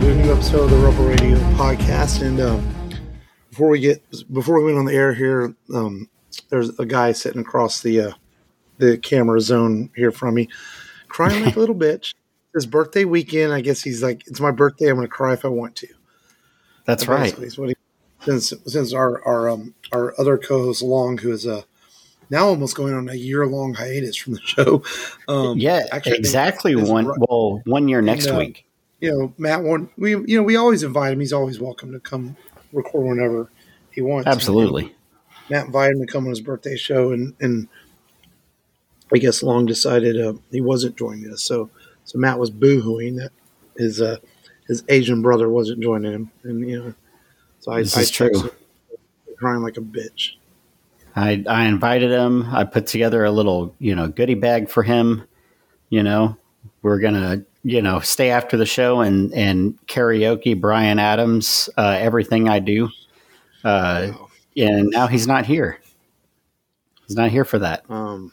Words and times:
to 0.00 0.10
a 0.10 0.14
new 0.14 0.32
episode 0.32 0.64
of 0.64 0.70
the 0.70 0.76
Rebel 0.78 1.04
Radio 1.04 1.36
podcast. 1.56 2.22
And 2.22 2.40
um, 2.40 2.74
before 3.50 3.68
we 3.68 3.80
get 3.80 4.02
before 4.32 4.58
we 4.58 4.64
went 4.64 4.78
on 4.78 4.86
the 4.86 4.94
air 4.94 5.12
here, 5.12 5.54
um, 5.74 6.08
there's 6.48 6.78
a 6.78 6.86
guy 6.86 7.12
sitting 7.12 7.40
across 7.42 7.82
the 7.82 8.00
uh, 8.00 8.12
the 8.78 8.96
camera 8.96 9.40
zone 9.40 9.90
here 9.94 10.10
from 10.10 10.34
me, 10.34 10.48
crying 11.08 11.44
like 11.44 11.56
a 11.56 11.60
little 11.60 11.74
bitch. 11.76 12.14
His 12.54 12.64
birthday 12.66 13.04
weekend, 13.04 13.52
I 13.52 13.60
guess 13.60 13.82
he's 13.82 14.02
like, 14.02 14.26
"It's 14.26 14.40
my 14.40 14.50
birthday. 14.50 14.88
I'm 14.88 14.96
going 14.96 15.06
to 15.06 15.12
cry 15.12 15.34
if 15.34 15.44
I 15.44 15.48
want 15.48 15.76
to." 15.76 15.88
That's 16.86 17.06
right. 17.06 17.36
What 17.58 17.68
he, 17.68 17.76
since 18.24 18.54
since 18.66 18.94
our 18.94 19.22
our 19.26 19.50
um, 19.50 19.74
our 19.92 20.18
other 20.18 20.38
co-host 20.38 20.82
Long, 20.82 21.18
who 21.18 21.30
is 21.30 21.46
uh, 21.46 21.62
now 22.30 22.46
almost 22.46 22.74
going 22.74 22.94
on 22.94 23.08
a 23.10 23.14
year 23.14 23.46
long 23.46 23.74
hiatus 23.74 24.16
from 24.16 24.32
the 24.32 24.40
show. 24.40 24.82
Um, 25.28 25.58
yeah, 25.58 25.82
actually, 25.92 26.16
exactly 26.16 26.74
one. 26.74 27.04
bro- 27.04 27.14
Well, 27.28 27.62
one 27.66 27.86
year 27.86 28.00
next 28.00 28.28
uh, 28.28 28.38
week. 28.38 28.64
You 29.00 29.10
know, 29.10 29.34
Matt 29.38 29.62
one 29.62 29.90
we 29.96 30.10
you 30.10 30.36
know 30.36 30.42
we 30.42 30.56
always 30.56 30.82
invite 30.82 31.12
him. 31.12 31.20
He's 31.20 31.32
always 31.32 31.60
welcome 31.60 31.92
to 31.92 32.00
come 32.00 32.36
record 32.72 33.06
whenever 33.06 33.50
he 33.90 34.00
wants. 34.00 34.28
Absolutely. 34.28 34.94
Matt 35.48 35.66
invited 35.66 35.96
him 35.96 36.06
to 36.06 36.12
come 36.12 36.24
on 36.24 36.30
his 36.30 36.40
birthday 36.40 36.76
show, 36.76 37.12
and 37.12 37.34
and 37.40 37.68
I 39.12 39.18
guess 39.18 39.42
Long 39.42 39.66
decided 39.66 40.20
uh, 40.20 40.34
he 40.50 40.60
wasn't 40.60 40.96
joining 40.96 41.30
us. 41.32 41.42
So 41.42 41.70
so 42.04 42.18
Matt 42.18 42.38
was 42.38 42.50
boohooing 42.50 43.16
that 43.16 43.30
his 43.76 44.00
uh, 44.00 44.18
his 44.68 44.84
Asian 44.88 45.22
brother 45.22 45.48
wasn't 45.48 45.82
joining 45.82 46.12
him, 46.12 46.30
and 46.44 46.68
you 46.68 46.82
know, 46.82 46.94
so 47.60 47.72
I 47.72 47.80
This 47.80 47.96
I 47.96 48.00
is 48.02 48.10
true. 48.10 48.30
him, 48.30 48.50
crying 49.38 49.62
like 49.62 49.76
a 49.76 49.80
bitch. 49.80 50.32
I 51.16 51.42
I 51.48 51.64
invited 51.64 52.10
him. 52.10 52.46
I 52.52 52.64
put 52.64 52.86
together 52.86 53.24
a 53.24 53.32
little 53.32 53.74
you 53.78 53.94
know 53.94 54.08
goodie 54.08 54.34
bag 54.34 54.68
for 54.68 54.82
him. 54.82 55.24
You 55.88 56.04
know, 56.04 56.36
we're 56.82 56.98
gonna 56.98 57.42
you 57.62 57.82
know 57.82 58.00
stay 58.00 58.30
after 58.30 58.56
the 58.56 58.66
show 58.66 59.00
and 59.00 59.32
and 59.34 59.78
karaoke 59.86 60.58
Bryan 60.58 60.98
Adams. 60.98 61.68
Uh, 61.76 61.96
everything 62.00 62.48
I 62.48 62.58
do. 62.58 62.88
Uh, 63.64 64.08
Wow. 64.12 64.28
and 64.56 64.88
now 64.90 65.06
he's 65.06 65.26
not 65.26 65.44
here. 65.46 65.78
He's 67.06 67.16
not 67.16 67.30
here 67.30 67.44
for 67.44 67.58
that. 67.58 67.84
Um, 67.90 68.32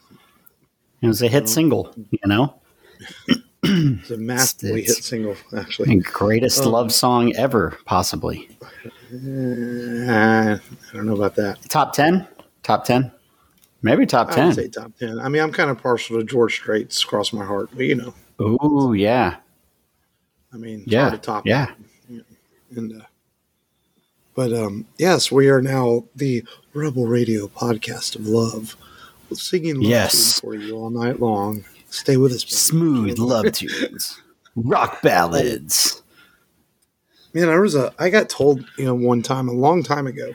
It 1.02 1.06
was 1.06 1.20
a 1.22 1.28
hit 1.28 1.48
single. 1.48 1.92
You 2.10 2.18
know, 2.26 2.54
it's 3.62 4.10
a 4.10 4.16
massively 4.16 4.82
hit 4.82 5.04
single, 5.04 5.36
actually. 5.56 5.92
and 5.92 6.04
greatest 6.04 6.62
Um, 6.64 6.72
love 6.72 6.92
song 6.92 7.34
ever, 7.36 7.76
possibly. 7.84 8.48
Uh, 9.12 10.56
I 10.58 10.92
don't 10.92 11.06
know 11.06 11.14
about 11.14 11.34
that. 11.36 11.58
Top 11.68 11.92
ten. 11.92 12.26
Top 12.62 12.84
ten. 12.84 13.10
Maybe 13.82 14.06
top 14.06 14.30
ten. 14.30 14.46
would 14.46 14.54
say 14.56 14.68
top 14.68 14.92
ten. 14.98 15.18
I 15.20 15.28
mean, 15.28 15.42
I'm 15.42 15.52
kind 15.52 15.70
of 15.70 15.80
partial 15.82 16.18
to 16.18 16.24
George 16.24 16.54
Strait's 16.54 17.04
"Cross 17.04 17.32
My 17.32 17.44
Heart," 17.44 17.70
but 17.74 17.84
you 17.86 17.94
know, 17.94 18.14
Ooh, 18.40 18.92
yeah, 18.96 19.36
I 20.52 20.56
mean, 20.56 20.84
yeah, 20.86 21.10
to 21.10 21.18
top 21.18 21.46
yeah. 21.46 21.66
that. 22.08 22.24
And 22.76 23.00
uh, 23.00 23.04
but 24.34 24.52
um, 24.52 24.86
yes, 24.98 25.32
we 25.32 25.48
are 25.48 25.60
now 25.62 26.04
the 26.14 26.44
Rebel 26.74 27.06
Radio 27.06 27.48
podcast 27.48 28.14
of 28.14 28.26
love, 28.26 28.76
singing 29.32 29.76
love 29.76 29.84
Yes. 29.84 30.40
for 30.40 30.54
you 30.54 30.76
all 30.76 30.90
night 30.90 31.18
long. 31.20 31.64
Stay 31.90 32.16
with 32.16 32.32
us, 32.32 32.44
baby. 32.44 32.54
Smooth 32.54 33.18
love 33.18 33.52
tunes, 33.52 34.20
rock 34.54 35.02
ballads. 35.02 36.02
Man, 37.34 37.48
I 37.48 37.58
was 37.58 37.74
a. 37.74 37.92
I 37.98 38.10
got 38.10 38.28
told, 38.28 38.64
you 38.78 38.84
know, 38.84 38.94
one 38.94 39.22
time 39.22 39.48
a 39.48 39.52
long 39.52 39.82
time 39.82 40.06
ago, 40.06 40.32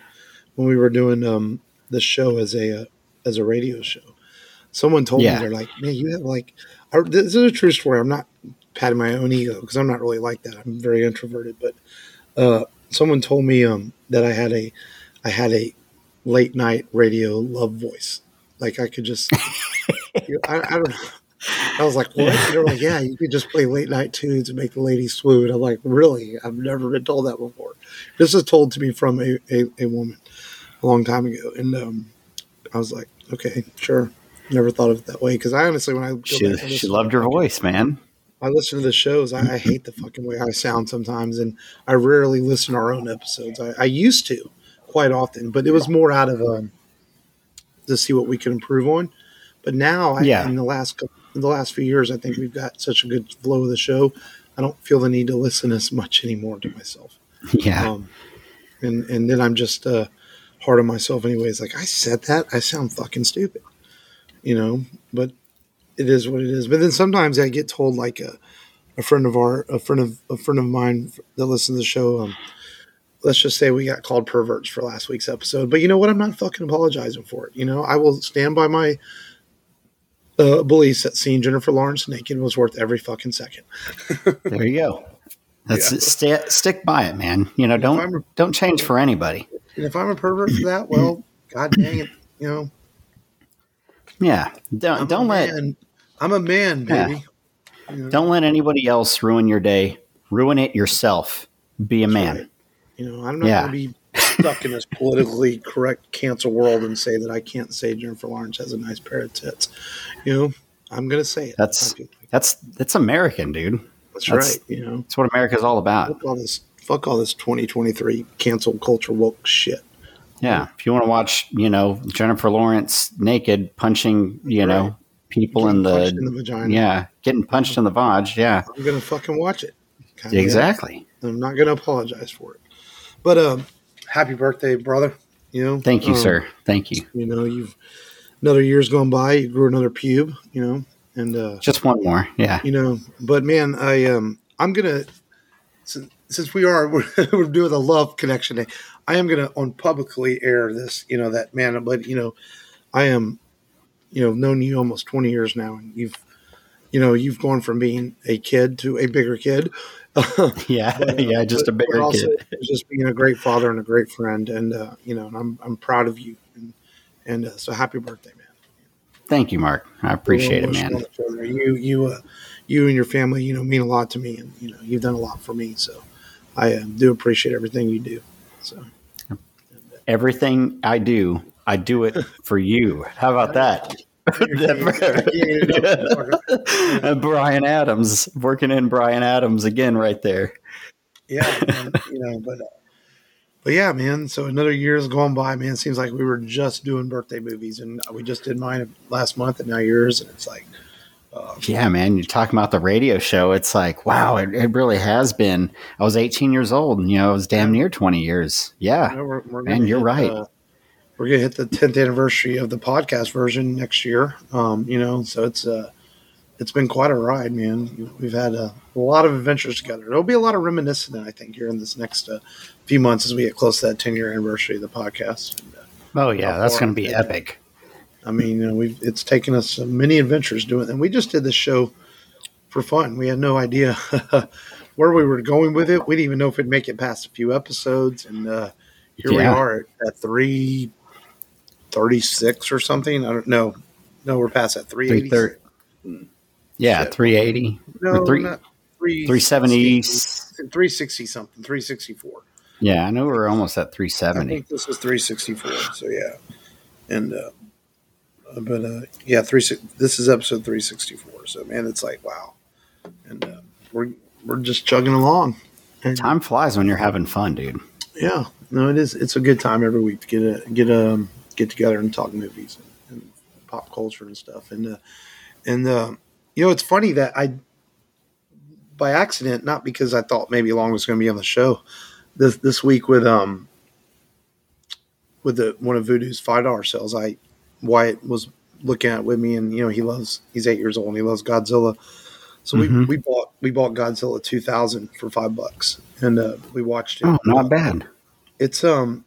when 0.56 0.68
we 0.68 0.75
were 0.75 0.90
doing 0.90 1.24
um 1.24 1.62
the 1.90 2.02
show 2.02 2.38
as 2.38 2.53
a 2.56 2.81
uh, 2.81 2.85
as 3.25 3.38
a 3.38 3.46
radio 3.46 3.81
show. 3.81 4.02
Someone 4.72 5.06
told 5.06 5.22
Yeah. 5.22 5.35
me 5.35 5.40
they're 5.41 5.52
like, 5.52 5.70
man, 5.80 5.94
you 5.94 6.12
have 6.12 6.22
like. 6.22 6.53
I, 6.94 7.02
this 7.02 7.36
is 7.36 7.36
a 7.36 7.52
true 7.52 7.72
story. 7.72 8.00
I'm 8.00 8.08
not 8.08 8.28
patting 8.76 8.98
my 8.98 9.14
own 9.14 9.31
ego 9.31 9.59
because 9.62 9.76
I'm 9.78 9.88
not 9.88 10.02
really 10.02 10.20
like 10.20 10.44
that. 10.44 10.58
I'm 10.66 10.80
very 10.80 11.04
introverted. 11.04 11.58
But 11.59 11.74
uh, 12.38 12.66
someone 12.90 13.22
told 13.22 13.46
me 13.46 13.66
um 13.66 13.94
that 14.09 14.24
I 14.24 14.31
had 14.34 14.54
a, 14.54 14.72
I 15.26 15.30
had 15.30 15.52
a 15.52 15.74
late 16.26 16.56
night 16.56 16.86
radio 16.94 17.38
love 17.40 17.74
voice. 17.74 18.22
Like 18.59 18.80
I 18.80 18.88
could 18.88 19.03
just. 19.03 19.32
you 20.28 20.36
know, 20.36 20.40
I, 20.48 20.58
I 20.59 20.70
don't. 20.72 20.90
Know. 20.90 20.96
I 21.80 21.84
was 21.84 21.96
like, 21.96 22.08
what? 22.16 22.34
They're 22.52 22.64
like, 22.64 22.80
yeah, 22.80 23.00
you 23.00 23.18
could 23.18 23.32
just 23.32 23.50
play 23.50 23.66
late 23.66 23.90
night 23.90 24.14
tunes 24.14 24.48
and 24.50 24.58
make 24.58 24.74
the 24.74 24.82
ladies 24.82 25.14
swoon. 25.14 25.50
I'm 25.50 25.59
like, 25.59 25.80
really? 25.84 26.36
I've 26.44 26.56
never 26.56 26.90
been 26.90 27.03
told 27.03 27.26
that 27.26 27.38
before. 27.38 27.74
This 28.18 28.34
was 28.34 28.44
told 28.44 28.72
to 28.74 28.80
me 28.80 28.92
from 28.92 29.20
a, 29.20 29.40
a, 29.52 29.66
a 29.80 29.86
woman 29.88 30.18
a 30.82 30.88
long 30.88 31.03
time 31.03 31.26
ago. 31.26 31.52
And 31.58 31.76
um, 31.76 32.12
I 32.74 32.78
was 32.78 32.92
like, 32.94 33.09
okay, 33.34 33.66
sure. 33.76 34.12
Never 34.52 34.72
thought 34.72 34.92
of 34.92 35.00
it 35.00 35.06
that 35.08 35.22
way. 35.22 35.36
Because 35.36 35.54
I 35.54 35.66
honestly, 35.68 35.94
when 35.94 36.04
I 36.04 36.14
She, 36.26 36.56
she 36.78 36.88
loved 36.88 37.14
your 37.14 37.24
voice, 37.24 37.62
man. 37.62 37.98
I 38.42 38.50
listen 38.50 38.80
to 38.80 38.86
the 38.86 38.92
shows. 38.92 39.31
I, 39.31 39.54
I 39.54 39.58
hate 39.58 39.86
the 39.86 39.94
fucking 39.94 40.26
way 40.26 40.38
I 40.38 40.50
sound 40.52 40.90
sometimes, 40.90 41.40
and 41.40 41.58
I 41.88 41.94
rarely 41.94 42.42
listen 42.42 42.74
to 42.74 42.78
our 42.80 42.94
own 42.94 43.08
episodes. 43.09 43.59
I, 43.59 43.74
I 43.80 43.86
used 43.86 44.28
to 44.28 44.50
quite 44.86 45.12
often, 45.14 45.50
but 45.50 45.66
it 45.66 45.72
was 45.72 45.88
more 45.88 46.12
out 46.12 46.28
of 46.30 46.42
um, 46.42 46.72
to 47.88 47.96
see 47.98 48.12
what 48.14 48.28
we 48.28 48.38
could 48.38 48.52
improve 48.52 48.88
on. 48.88 49.12
But 49.64 49.76
now, 49.76 50.16
I, 50.16 50.22
Yeah. 50.24 50.46
in 50.48 50.56
the 50.56 50.64
last 50.64 51.02
in 51.36 51.42
the 51.42 51.48
last 51.48 51.74
few 51.74 51.86
years, 51.86 52.12
I 52.12 52.18
think 52.18 52.38
we've 52.38 52.53
got 52.53 52.80
such 52.82 53.03
a 53.03 53.08
good 53.08 53.34
flow 53.42 53.64
of 53.64 53.70
the 53.70 53.78
show. 53.78 54.14
I 54.58 54.62
don't 54.62 54.78
feel 54.86 55.00
the 55.00 55.09
need 55.09 55.28
to 55.28 55.36
listen 55.38 55.72
as 55.72 55.92
much 55.92 56.24
anymore 56.24 56.59
to 56.59 56.70
myself. 56.72 57.18
Yeah, 57.53 57.90
Um, 57.92 58.09
and 58.82 59.09
and 59.09 59.30
then 59.30 59.40
I'm 59.42 59.56
just 59.56 59.88
uh, 59.88 60.08
hard 60.59 60.80
on 60.80 60.86
myself, 60.86 61.24
anyways. 61.26 61.62
Like 61.62 61.76
I 61.78 61.86
said 61.86 62.24
that, 62.24 62.46
I 62.53 62.59
sound 62.59 62.92
fucking 62.94 63.24
stupid, 63.24 63.62
you 64.44 64.56
know. 64.56 64.84
But 65.12 65.31
it 65.98 66.09
is 66.09 66.28
what 66.30 66.42
it 66.42 66.50
is. 66.50 66.68
But 66.68 66.80
then 66.80 66.92
sometimes 66.92 67.40
I 67.40 67.50
get 67.50 67.68
told, 67.68 67.96
like 67.96 68.20
a, 68.20 68.38
a 68.98 69.04
friend 69.04 69.26
of 69.26 69.36
our, 69.36 69.66
a 69.70 69.80
friend 69.80 70.00
of 70.02 70.20
a 70.30 70.38
friend 70.38 70.59
of 70.59 70.66
mine 70.66 71.12
that 71.36 71.46
listens 71.46 71.78
to 71.78 71.80
the 71.80 71.84
show. 71.84 72.20
Um, 72.22 72.36
let's 73.24 73.40
just 73.40 73.58
say 73.58 73.72
we 73.72 73.86
got 73.86 74.03
called 74.03 74.28
perverts 74.28 74.70
for 74.70 74.82
last 74.82 75.08
week's 75.09 75.30
episode. 75.30 75.70
But 75.70 75.82
you 75.82 75.88
know 75.88 75.98
what? 75.98 76.09
I'm 76.09 76.18
not 76.18 76.38
fucking 76.38 76.68
apologizing 76.68 77.24
for 77.24 77.48
it. 77.48 77.56
You 77.56 77.66
know, 77.66 77.84
I 77.84 77.96
will 77.96 78.22
stand 78.22 78.56
by 78.56 78.68
my. 78.68 78.98
Uh, 80.40 80.64
beliefs 80.64 81.03
that 81.03 81.16
seeing 81.16 81.44
Jennifer 81.44 81.72
Lawrence 81.72 82.08
naked 82.08 82.40
was 82.40 82.58
worth 82.58 82.76
every 82.80 82.98
fucking 82.98 83.34
second. 83.34 83.66
there 84.44 84.66
you 84.66 84.80
go. 84.80 85.06
That's 85.68 85.92
Yeah. 85.92 86.00
sta- 86.00 86.50
stick 86.50 86.84
by 86.84 87.03
it, 87.06 87.16
man. 87.16 87.52
You 87.56 87.68
know, 87.68 87.78
don't 87.78 88.16
a- 88.16 88.24
don't 88.36 88.52
change 88.52 88.82
for 88.82 88.98
anybody. 88.98 89.48
And 89.76 89.86
if 89.86 89.96
I'm 89.96 90.09
a 90.09 90.16
pervert 90.16 90.50
for 90.52 90.66
that, 90.66 90.90
well, 90.90 91.24
god 91.53 91.74
dang 91.74 92.00
it, 92.00 92.09
you 92.40 92.48
know, 92.48 92.72
Yeah, 94.23 94.51
don't 94.78 95.01
I'm 95.01 95.07
don't 95.07 95.28
let 95.28 95.53
man. 95.53 95.75
I'm 96.19 96.31
a 96.34 96.39
man, 96.39 96.85
Yeah. 96.89 97.07
baby. 97.07 97.25
You 97.89 97.95
know, 97.97 98.09
don't 98.09 98.29
let 98.29 98.44
anybody 98.44 98.88
else 98.88 99.22
ruin 99.23 99.47
your 99.47 99.59
day. 99.59 100.00
Ruin 100.29 100.57
it 100.57 100.73
yourself. 100.75 101.47
Be 101.85 102.03
a 102.03 102.07
man. 102.07 102.38
right. 102.38 102.47
You 102.97 103.11
know, 103.11 103.25
I'm 103.25 103.39
not 103.39 103.47
Yeah. 103.47 103.61
going 103.67 103.72
to 103.72 103.78
be 103.89 103.95
stuck 104.19 104.63
in 104.66 104.72
this 104.72 104.85
politically 104.91 105.57
correct 105.57 106.11
cancel 106.11 106.51
world 106.51 106.84
and 106.84 106.97
say 106.97 107.17
that 107.17 107.29
I 107.29 107.39
can't 107.39 107.73
say 107.73 107.94
Jennifer 107.95 108.28
Lawrence 108.28 108.57
has 108.59 108.72
a 108.73 108.78
nice 108.78 109.00
pair 109.00 109.19
of 109.22 109.34
tits. 109.34 109.69
You 110.23 110.34
know, 110.34 110.53
I'm 110.91 111.09
going 111.09 111.19
to 111.22 111.25
say 111.25 111.50
it. 111.50 111.55
That's- 111.57 111.94
I 111.94 111.97
feel 111.97 112.05
like 112.22 112.29
That's 112.29 112.53
that's 112.55 112.95
American, 112.95 113.51
dude. 113.51 113.79
that's, 114.13 114.28
that's- 114.29 114.57
right. 114.59 114.69
You 114.69 114.85
know, 114.85 114.97
That's 114.97 115.17
what 115.17 115.29
America's 115.34 115.63
all 115.63 115.78
about. 115.78 116.07
fuck 116.09 116.23
all 116.25 116.35
this. 116.35 116.61
Fuck 116.78 117.07
all 117.07 117.17
this 117.17 117.34
2023 117.34 118.25
cancel 118.38 118.73
culture 118.78 119.13
woke 119.13 119.45
shit. 119.47 119.79
Yeah. 120.43 120.67
If 120.78 120.85
you 120.85 120.91
want 120.91 121.05
to 121.05 121.09
watch, 121.09 121.47
you 121.51 121.69
know, 121.69 122.01
Jennifer 122.07 122.49
Lawrence 122.49 123.11
naked 123.17 123.75
punching, 123.78 124.40
you 124.43 124.66
know, 124.66 124.95
people 125.29 125.69
in 125.69 125.84
the, 125.84 126.07
in 126.07 126.25
the 126.25 126.31
vagina. 126.31 126.73
yeah, 126.73 127.05
getting 127.23 127.43
punched 127.43 127.78
in 127.78 127.84
the 127.85 127.90
vag. 127.90 128.35
Yeah, 128.35 128.63
I'm 128.75 128.84
going 128.84 128.99
to 128.99 129.05
fucking 129.05 129.40
watch 129.40 129.63
it. 129.63 129.73
Kinda, 130.17 130.37
exactly. 130.40 131.07
I'm 131.23 131.40
not 131.40 131.55
going 131.55 131.67
to 131.67 131.73
apologize 131.73 132.29
for 132.29 132.55
it. 132.55 132.61
But 133.23 133.37
um, 133.37 133.66
happy 134.07 134.34
birthday, 134.34 134.75
brother. 134.75 135.13
You 135.51 135.63
know, 135.63 135.79
Thank 135.79 136.07
you, 136.07 136.13
Um, 136.13 136.19
sir. 136.19 136.47
Thank 136.66 136.91
you. 136.91 137.05
You 137.13 137.25
know, 137.25 137.45
you've 137.45 137.75
another 138.41 138.61
year's 138.61 138.90
gone 138.90 139.09
by. 139.09 139.34
You 139.34 139.47
grew 139.49 139.67
another 139.67 139.90
pube. 139.90 140.35
You 140.51 140.61
know, 140.66 140.85
and 141.16 141.35
uh, 141.35 141.59
Just 141.59 141.84
one 141.85 142.03
more. 142.03 142.28
Yeah. 142.37 142.59
you 142.63 142.72
know, 142.72 142.99
but 143.22 143.43
man, 143.43 143.75
I 143.75 144.05
um, 144.05 144.40
I'm 144.59 144.73
gonna 144.73 145.05
since, 145.85 146.11
since 146.29 146.53
we 146.53 146.66
are 146.66 146.87
we're, 146.90 147.05
we're 147.31 147.45
doing 147.45 147.72
a 147.72 147.78
love 147.78 148.17
connection 148.17 148.57
day, 148.57 148.66
I 149.08 149.17
am 149.17 149.28
gonna 149.28 149.50
on 149.55 149.73
publicly 149.73 150.40
air 150.41 150.73
this. 150.73 151.05
You 151.09 151.17
know 151.17 151.29
that 151.32 151.53
man, 151.53 151.84
but 151.84 152.05
you 152.05 152.16
know, 152.16 152.35
I 152.94 153.03
am, 153.05 153.40
you 154.11 154.22
know, 154.22 154.34
known 154.34 154.61
you 154.61 154.78
almost 154.78 155.05
20 155.08 155.29
years 155.29 155.55
now, 155.55 155.73
and 155.76 155.96
you've, 155.96 156.16
you 156.91 157.00
know, 157.00 157.14
you've 157.14 157.40
gone 157.40 157.61
from 157.61 157.79
being 157.79 158.16
a 158.28 158.38
kid 158.38 158.78
to 158.79 158.97
a 158.97 159.08
bigger 159.08 159.38
kid. 159.38 159.72
Yeah. 160.67 160.96
But, 161.00 161.20
yeah. 161.20 161.44
Just 161.44 161.67
a 161.67 161.72
but- 161.72 161.88
but 161.91 162.11
bigger 162.11 162.35
kid. 162.38 162.59
Just 162.61 162.88
being 162.88 163.08
a 163.08 163.14
great 163.14 163.38
father 163.38 163.70
and 163.72 163.79
a 163.79 163.84
great 163.84 164.11
friend, 164.11 164.47
and 164.50 164.73
uh, 164.73 164.96
you 165.03 165.16
know, 165.16 165.28
and 165.28 165.35
I'm 165.35 165.59
I'm 165.64 165.76
proud 165.78 166.08
of 166.08 166.20
you, 166.20 166.38
and 166.55 166.73
and 167.26 167.46
uh, 167.46 167.58
so 167.58 167.72
happy 167.73 167.97
birthday, 168.00 168.32
man. 168.38 168.47
Thank 169.28 169.52
you, 169.52 169.59
Mark. 169.59 169.88
I 170.03 170.14
appreciate 170.14 170.64
it, 170.64 170.72
man. 170.72 170.94
wishing 170.94 171.08
each 171.11 171.20
other. 171.28 171.44
You 171.44 171.76
you 171.76 172.05
uh, 172.05 172.20
you 172.67 172.85
and 172.85 172.96
your 172.96 173.05
family, 173.05 173.44
you 173.44 173.53
know, 173.53 173.64
mean 173.64 173.82
a 173.82 173.85
lot 173.85 174.09
to 174.11 174.20
me, 174.20 174.38
and 174.38 174.53
you 174.59 174.70
know, 174.72 174.78
you've 174.82 175.02
done 175.02 175.16
a 175.16 175.17
lot 175.20 175.41
for 175.41 175.53
me. 175.53 175.73
So 175.76 176.03
I 176.55 176.73
uh, 176.73 176.84
do 176.84 177.11
appreciate 177.11 177.55
everything 177.55 177.90
you 177.90 178.00
do. 178.00 178.22
So 178.64 178.84
Everything 180.08 180.80
I 180.84 180.98
do, 180.98 181.42
I 181.66 181.78
do 181.78 182.04
it 182.04 182.18
for 182.44 182.58
you. 182.58 183.06
How 183.16 183.32
about 183.32 183.54
that? 183.54 183.96
And 184.26 184.42
Bryan 187.22 187.66
Adams 187.66 188.28
working 188.36 188.72
in 188.72 188.90
Bryan 188.90 189.24
Adams 189.24 189.64
again, 189.64 189.98
right 189.98 190.22
there. 190.22 190.54
yeah, 191.30 191.48
man, 191.68 191.92
you 192.12 192.20
know, 192.20 192.40
but 192.40 192.58
but 193.64 193.74
yeah, 193.74 193.94
man. 193.94 194.28
So 194.28 194.46
another 194.46 194.72
year's 194.72 195.08
gone 195.08 195.34
by, 195.34 195.56
man. 195.56 195.74
It 195.74 195.78
seems 195.78 195.98
like 195.98 196.12
we 196.12 196.24
were 196.26 196.38
just 196.38 196.84
doing 196.84 197.08
birthday 197.08 197.40
movies, 197.40 197.80
and 197.80 198.02
we 198.12 198.24
just 198.24 198.44
did 198.44 198.60
mine 198.60 198.94
last 199.10 199.38
month, 199.38 199.62
and 199.62 199.70
now 199.70 199.78
yours, 199.78 200.20
and 200.20 200.30
it's 200.32 200.48
like, 200.48 200.66
um, 201.35 201.58
yeah, 201.62 201.90
man. 201.90 202.18
You're 202.18 202.26
talking 202.26 202.58
about 202.58 202.72
the 202.72 202.80
radio 202.80 203.18
show. 203.18 203.52
It's 203.52 203.74
like, 203.74 204.06
wow, 204.06 204.38
it, 204.38 204.53
it, 204.53 204.72
really 204.74 204.97
has 204.97 205.34
been. 205.34 205.72
I 206.00 206.03
was 206.03 206.16
18 206.16 206.53
years 206.53 206.72
old, 206.72 207.00
and 207.00 207.09
you 207.09 207.18
know, 207.18 207.32
it 207.32 207.34
was 207.34 207.47
damn 207.47 207.72
near 207.72 207.90
20 207.90 208.22
years. 208.22 208.74
Yeah, 208.80 209.12
you 209.12 209.18
know, 209.18 209.26
we're, 209.26 209.41
we're 209.41 209.68
and 209.68 209.88
you're 209.88 210.00
right. 210.00 210.30
Uh, 210.30 210.46
we're 211.18 211.28
gonna 211.28 211.40
hit 211.40 211.56
the 211.56 211.66
10th 211.66 212.02
anniversary 212.02 212.58
of 212.58 212.70
the 212.70 212.78
podcast 212.78 213.32
version 213.32 213.76
next 213.76 214.06
year. 214.06 214.35
Um, 214.52 214.88
you 214.88 215.00
know, 215.00 215.24
so 215.24 215.44
it's 215.44 215.66
uh, 215.66 215.91
it's 216.59 216.72
been 216.72 216.88
quite 216.88 217.12
a 217.12 217.16
ride, 217.16 217.52
man. 217.52 218.12
We've 218.20 218.34
had 218.34 218.53
a, 218.53 218.74
a 218.96 219.00
lot 219.00 219.26
of 219.26 219.34
adventures 219.34 219.82
together. 219.82 220.06
There'll 220.06 220.24
be 220.24 220.34
a 220.34 220.40
lot 220.40 220.56
of 220.56 220.62
reminiscing, 220.62 221.16
I 221.18 221.32
think, 221.32 221.56
here 221.56 221.68
in 221.68 221.79
this 221.79 221.97
next 221.97 222.29
uh, 222.29 222.40
few 222.86 223.00
months 223.00 223.26
as 223.26 223.34
we 223.34 223.44
get 223.44 223.56
close 223.56 223.79
to 223.79 223.88
that 223.88 224.00
10 224.00 224.16
year 224.16 224.32
anniversary 224.32 224.76
of 224.76 224.82
the 224.82 224.90
podcast. 224.90 225.62
And, 225.62 225.76
uh, 225.76 226.28
oh 226.28 226.32
yeah, 226.32 226.58
that's 226.58 226.79
going 226.79 226.91
to 226.91 226.96
be 226.96 227.14
epic. 227.14 227.59
I 228.25 228.31
mean, 228.31 228.61
you 228.61 228.67
know, 228.67 228.75
we've 228.75 228.97
it's 229.02 229.23
taken 229.23 229.53
us 229.53 229.78
many 229.79 230.20
adventures 230.20 230.66
doing, 230.66 230.87
it. 230.87 230.90
and 230.90 230.99
we 230.99 231.09
just 231.09 231.31
did 231.31 231.43
this 231.43 231.55
show 231.55 231.91
for 232.70 232.81
fun. 232.81 233.17
We 233.17 233.28
had 233.28 233.40
no 233.40 233.58
idea 233.58 233.93
where 234.96 235.11
we 235.11 235.23
were 235.23 235.41
going 235.41 235.73
with 235.73 235.90
it. 235.90 236.08
We 236.08 236.16
didn't 236.16 236.25
even 236.25 236.37
know 236.40 236.47
if 236.47 236.58
we'd 236.58 236.67
make 236.67 236.87
it 236.87 236.97
past 236.97 237.25
a 237.25 237.29
few 237.29 237.53
episodes, 237.53 238.25
and 238.25 238.47
uh, 238.47 238.72
here 239.16 239.31
yeah. 239.31 239.37
we 239.37 239.43
are 239.46 239.85
at 240.08 240.17
three 240.17 240.91
thirty 241.91 242.20
six 242.20 242.72
or 242.72 242.79
something. 242.79 243.25
I 243.25 243.31
don't 243.31 243.47
know. 243.47 243.75
No, 244.26 244.40
we're 244.40 244.49
past 244.49 244.76
that 244.76 244.90
three 244.90 245.11
eighty. 245.11 245.31
Yeah, 246.78 247.05
three 247.05 247.35
eighty. 247.35 247.79
No, 248.02 248.26
three, 248.26 249.28
three 249.28 249.40
seventy. 249.40 250.02
Three 250.72 250.90
sixty 250.90 251.26
something. 251.26 251.64
Three 251.64 251.81
sixty 251.81 252.14
four. 252.14 252.43
Yeah, 252.79 253.05
I 253.05 253.11
know 253.11 253.26
we're 253.26 253.47
almost 253.47 253.78
at 253.78 253.91
three 253.91 254.09
seventy. 254.09 254.53
I 254.53 254.58
think 254.58 254.67
this 254.67 254.87
is 254.87 254.97
three 254.97 255.19
sixty 255.19 255.53
four. 255.53 255.72
So 255.93 256.08
yeah, 256.08 256.36
and 257.10 257.34
uh, 257.34 257.50
but 258.62 258.86
uh, 258.86 259.01
yeah, 259.25 259.41
three. 259.41 259.62
This 259.98 260.20
is 260.20 260.29
episode 260.29 260.63
three 260.63 260.82
sixty 260.82 261.15
four. 261.15 261.46
So 261.46 261.63
man, 261.65 261.88
it's 261.88 262.03
like 262.03 262.24
wow, 262.24 262.53
and 263.25 263.44
uh, 263.44 263.62
we're 263.91 264.10
we're 264.46 264.58
just 264.58 264.86
chugging 264.86 265.13
along. 265.13 265.55
And, 266.03 266.17
time 266.17 266.39
flies 266.39 266.77
when 266.77 266.88
you're 266.88 266.98
having 266.98 267.25
fun, 267.25 267.55
dude. 267.55 267.79
Yeah, 268.15 268.46
no, 268.72 268.89
it 268.89 268.98
is. 268.98 269.15
It's 269.15 269.36
a 269.36 269.39
good 269.39 269.60
time 269.60 269.84
every 269.84 270.01
week 270.01 270.22
to 270.22 270.27
get 270.27 270.41
a 270.41 270.70
get 270.70 270.89
a 270.89 271.13
um, 271.13 271.29
get 271.55 271.70
together 271.70 272.00
and 272.00 272.13
talk 272.13 272.34
movies 272.34 272.77
and, 273.10 273.22
and 273.22 273.32
pop 273.67 273.91
culture 273.91 274.25
and 274.25 274.38
stuff. 274.38 274.72
And 274.72 274.94
uh, 274.94 274.98
and 275.65 275.88
uh, 275.88 276.15
you 276.55 276.65
know, 276.65 276.72
it's 276.72 276.84
funny 276.84 277.13
that 277.13 277.36
I 277.38 277.53
by 278.98 279.12
accident, 279.12 279.63
not 279.63 279.84
because 279.84 280.13
I 280.13 280.22
thought 280.22 280.51
maybe 280.51 280.72
Long 280.72 280.91
was 280.91 281.05
going 281.05 281.17
to 281.20 281.24
be 281.24 281.29
on 281.29 281.38
the 281.38 281.44
show 281.44 281.82
this 282.36 282.58
this 282.58 282.84
week 282.84 283.08
with 283.08 283.25
um 283.25 283.67
with 285.44 285.58
the 285.58 285.75
one 285.79 285.96
of 285.96 286.05
Vudu's 286.05 286.39
five 286.39 286.63
dollar 286.63 286.84
sales. 286.84 287.15
I 287.15 287.38
Wyatt 287.84 288.27
was 288.27 288.50
looking 288.82 289.12
at 289.12 289.24
with 289.24 289.39
me, 289.39 289.56
and 289.56 289.74
you 289.74 289.84
know 289.84 289.89
he 289.89 290.01
loves 290.01 290.41
he's 290.53 290.68
eight 290.68 290.80
years 290.80 290.98
old 290.98 291.10
and 291.10 291.18
he 291.18 291.22
loves 291.22 291.44
Godzilla. 291.44 291.96
So 292.63 292.77
mm-hmm. 292.77 293.00
we, 293.00 293.06
we 293.06 293.18
bought 293.18 293.51
we 293.62 293.72
bought 293.72 293.94
Godzilla 293.94 294.41
2000 294.41 295.10
for 295.20 295.30
five 295.30 295.56
bucks, 295.56 296.01
and 296.22 296.39
uh, 296.39 296.56
we 296.74 296.82
watched 296.82 297.22
it. 297.22 297.27
Oh, 297.27 297.38
not 297.46 297.70
bad. 297.70 298.08
It's 298.60 298.84
um, 298.84 299.25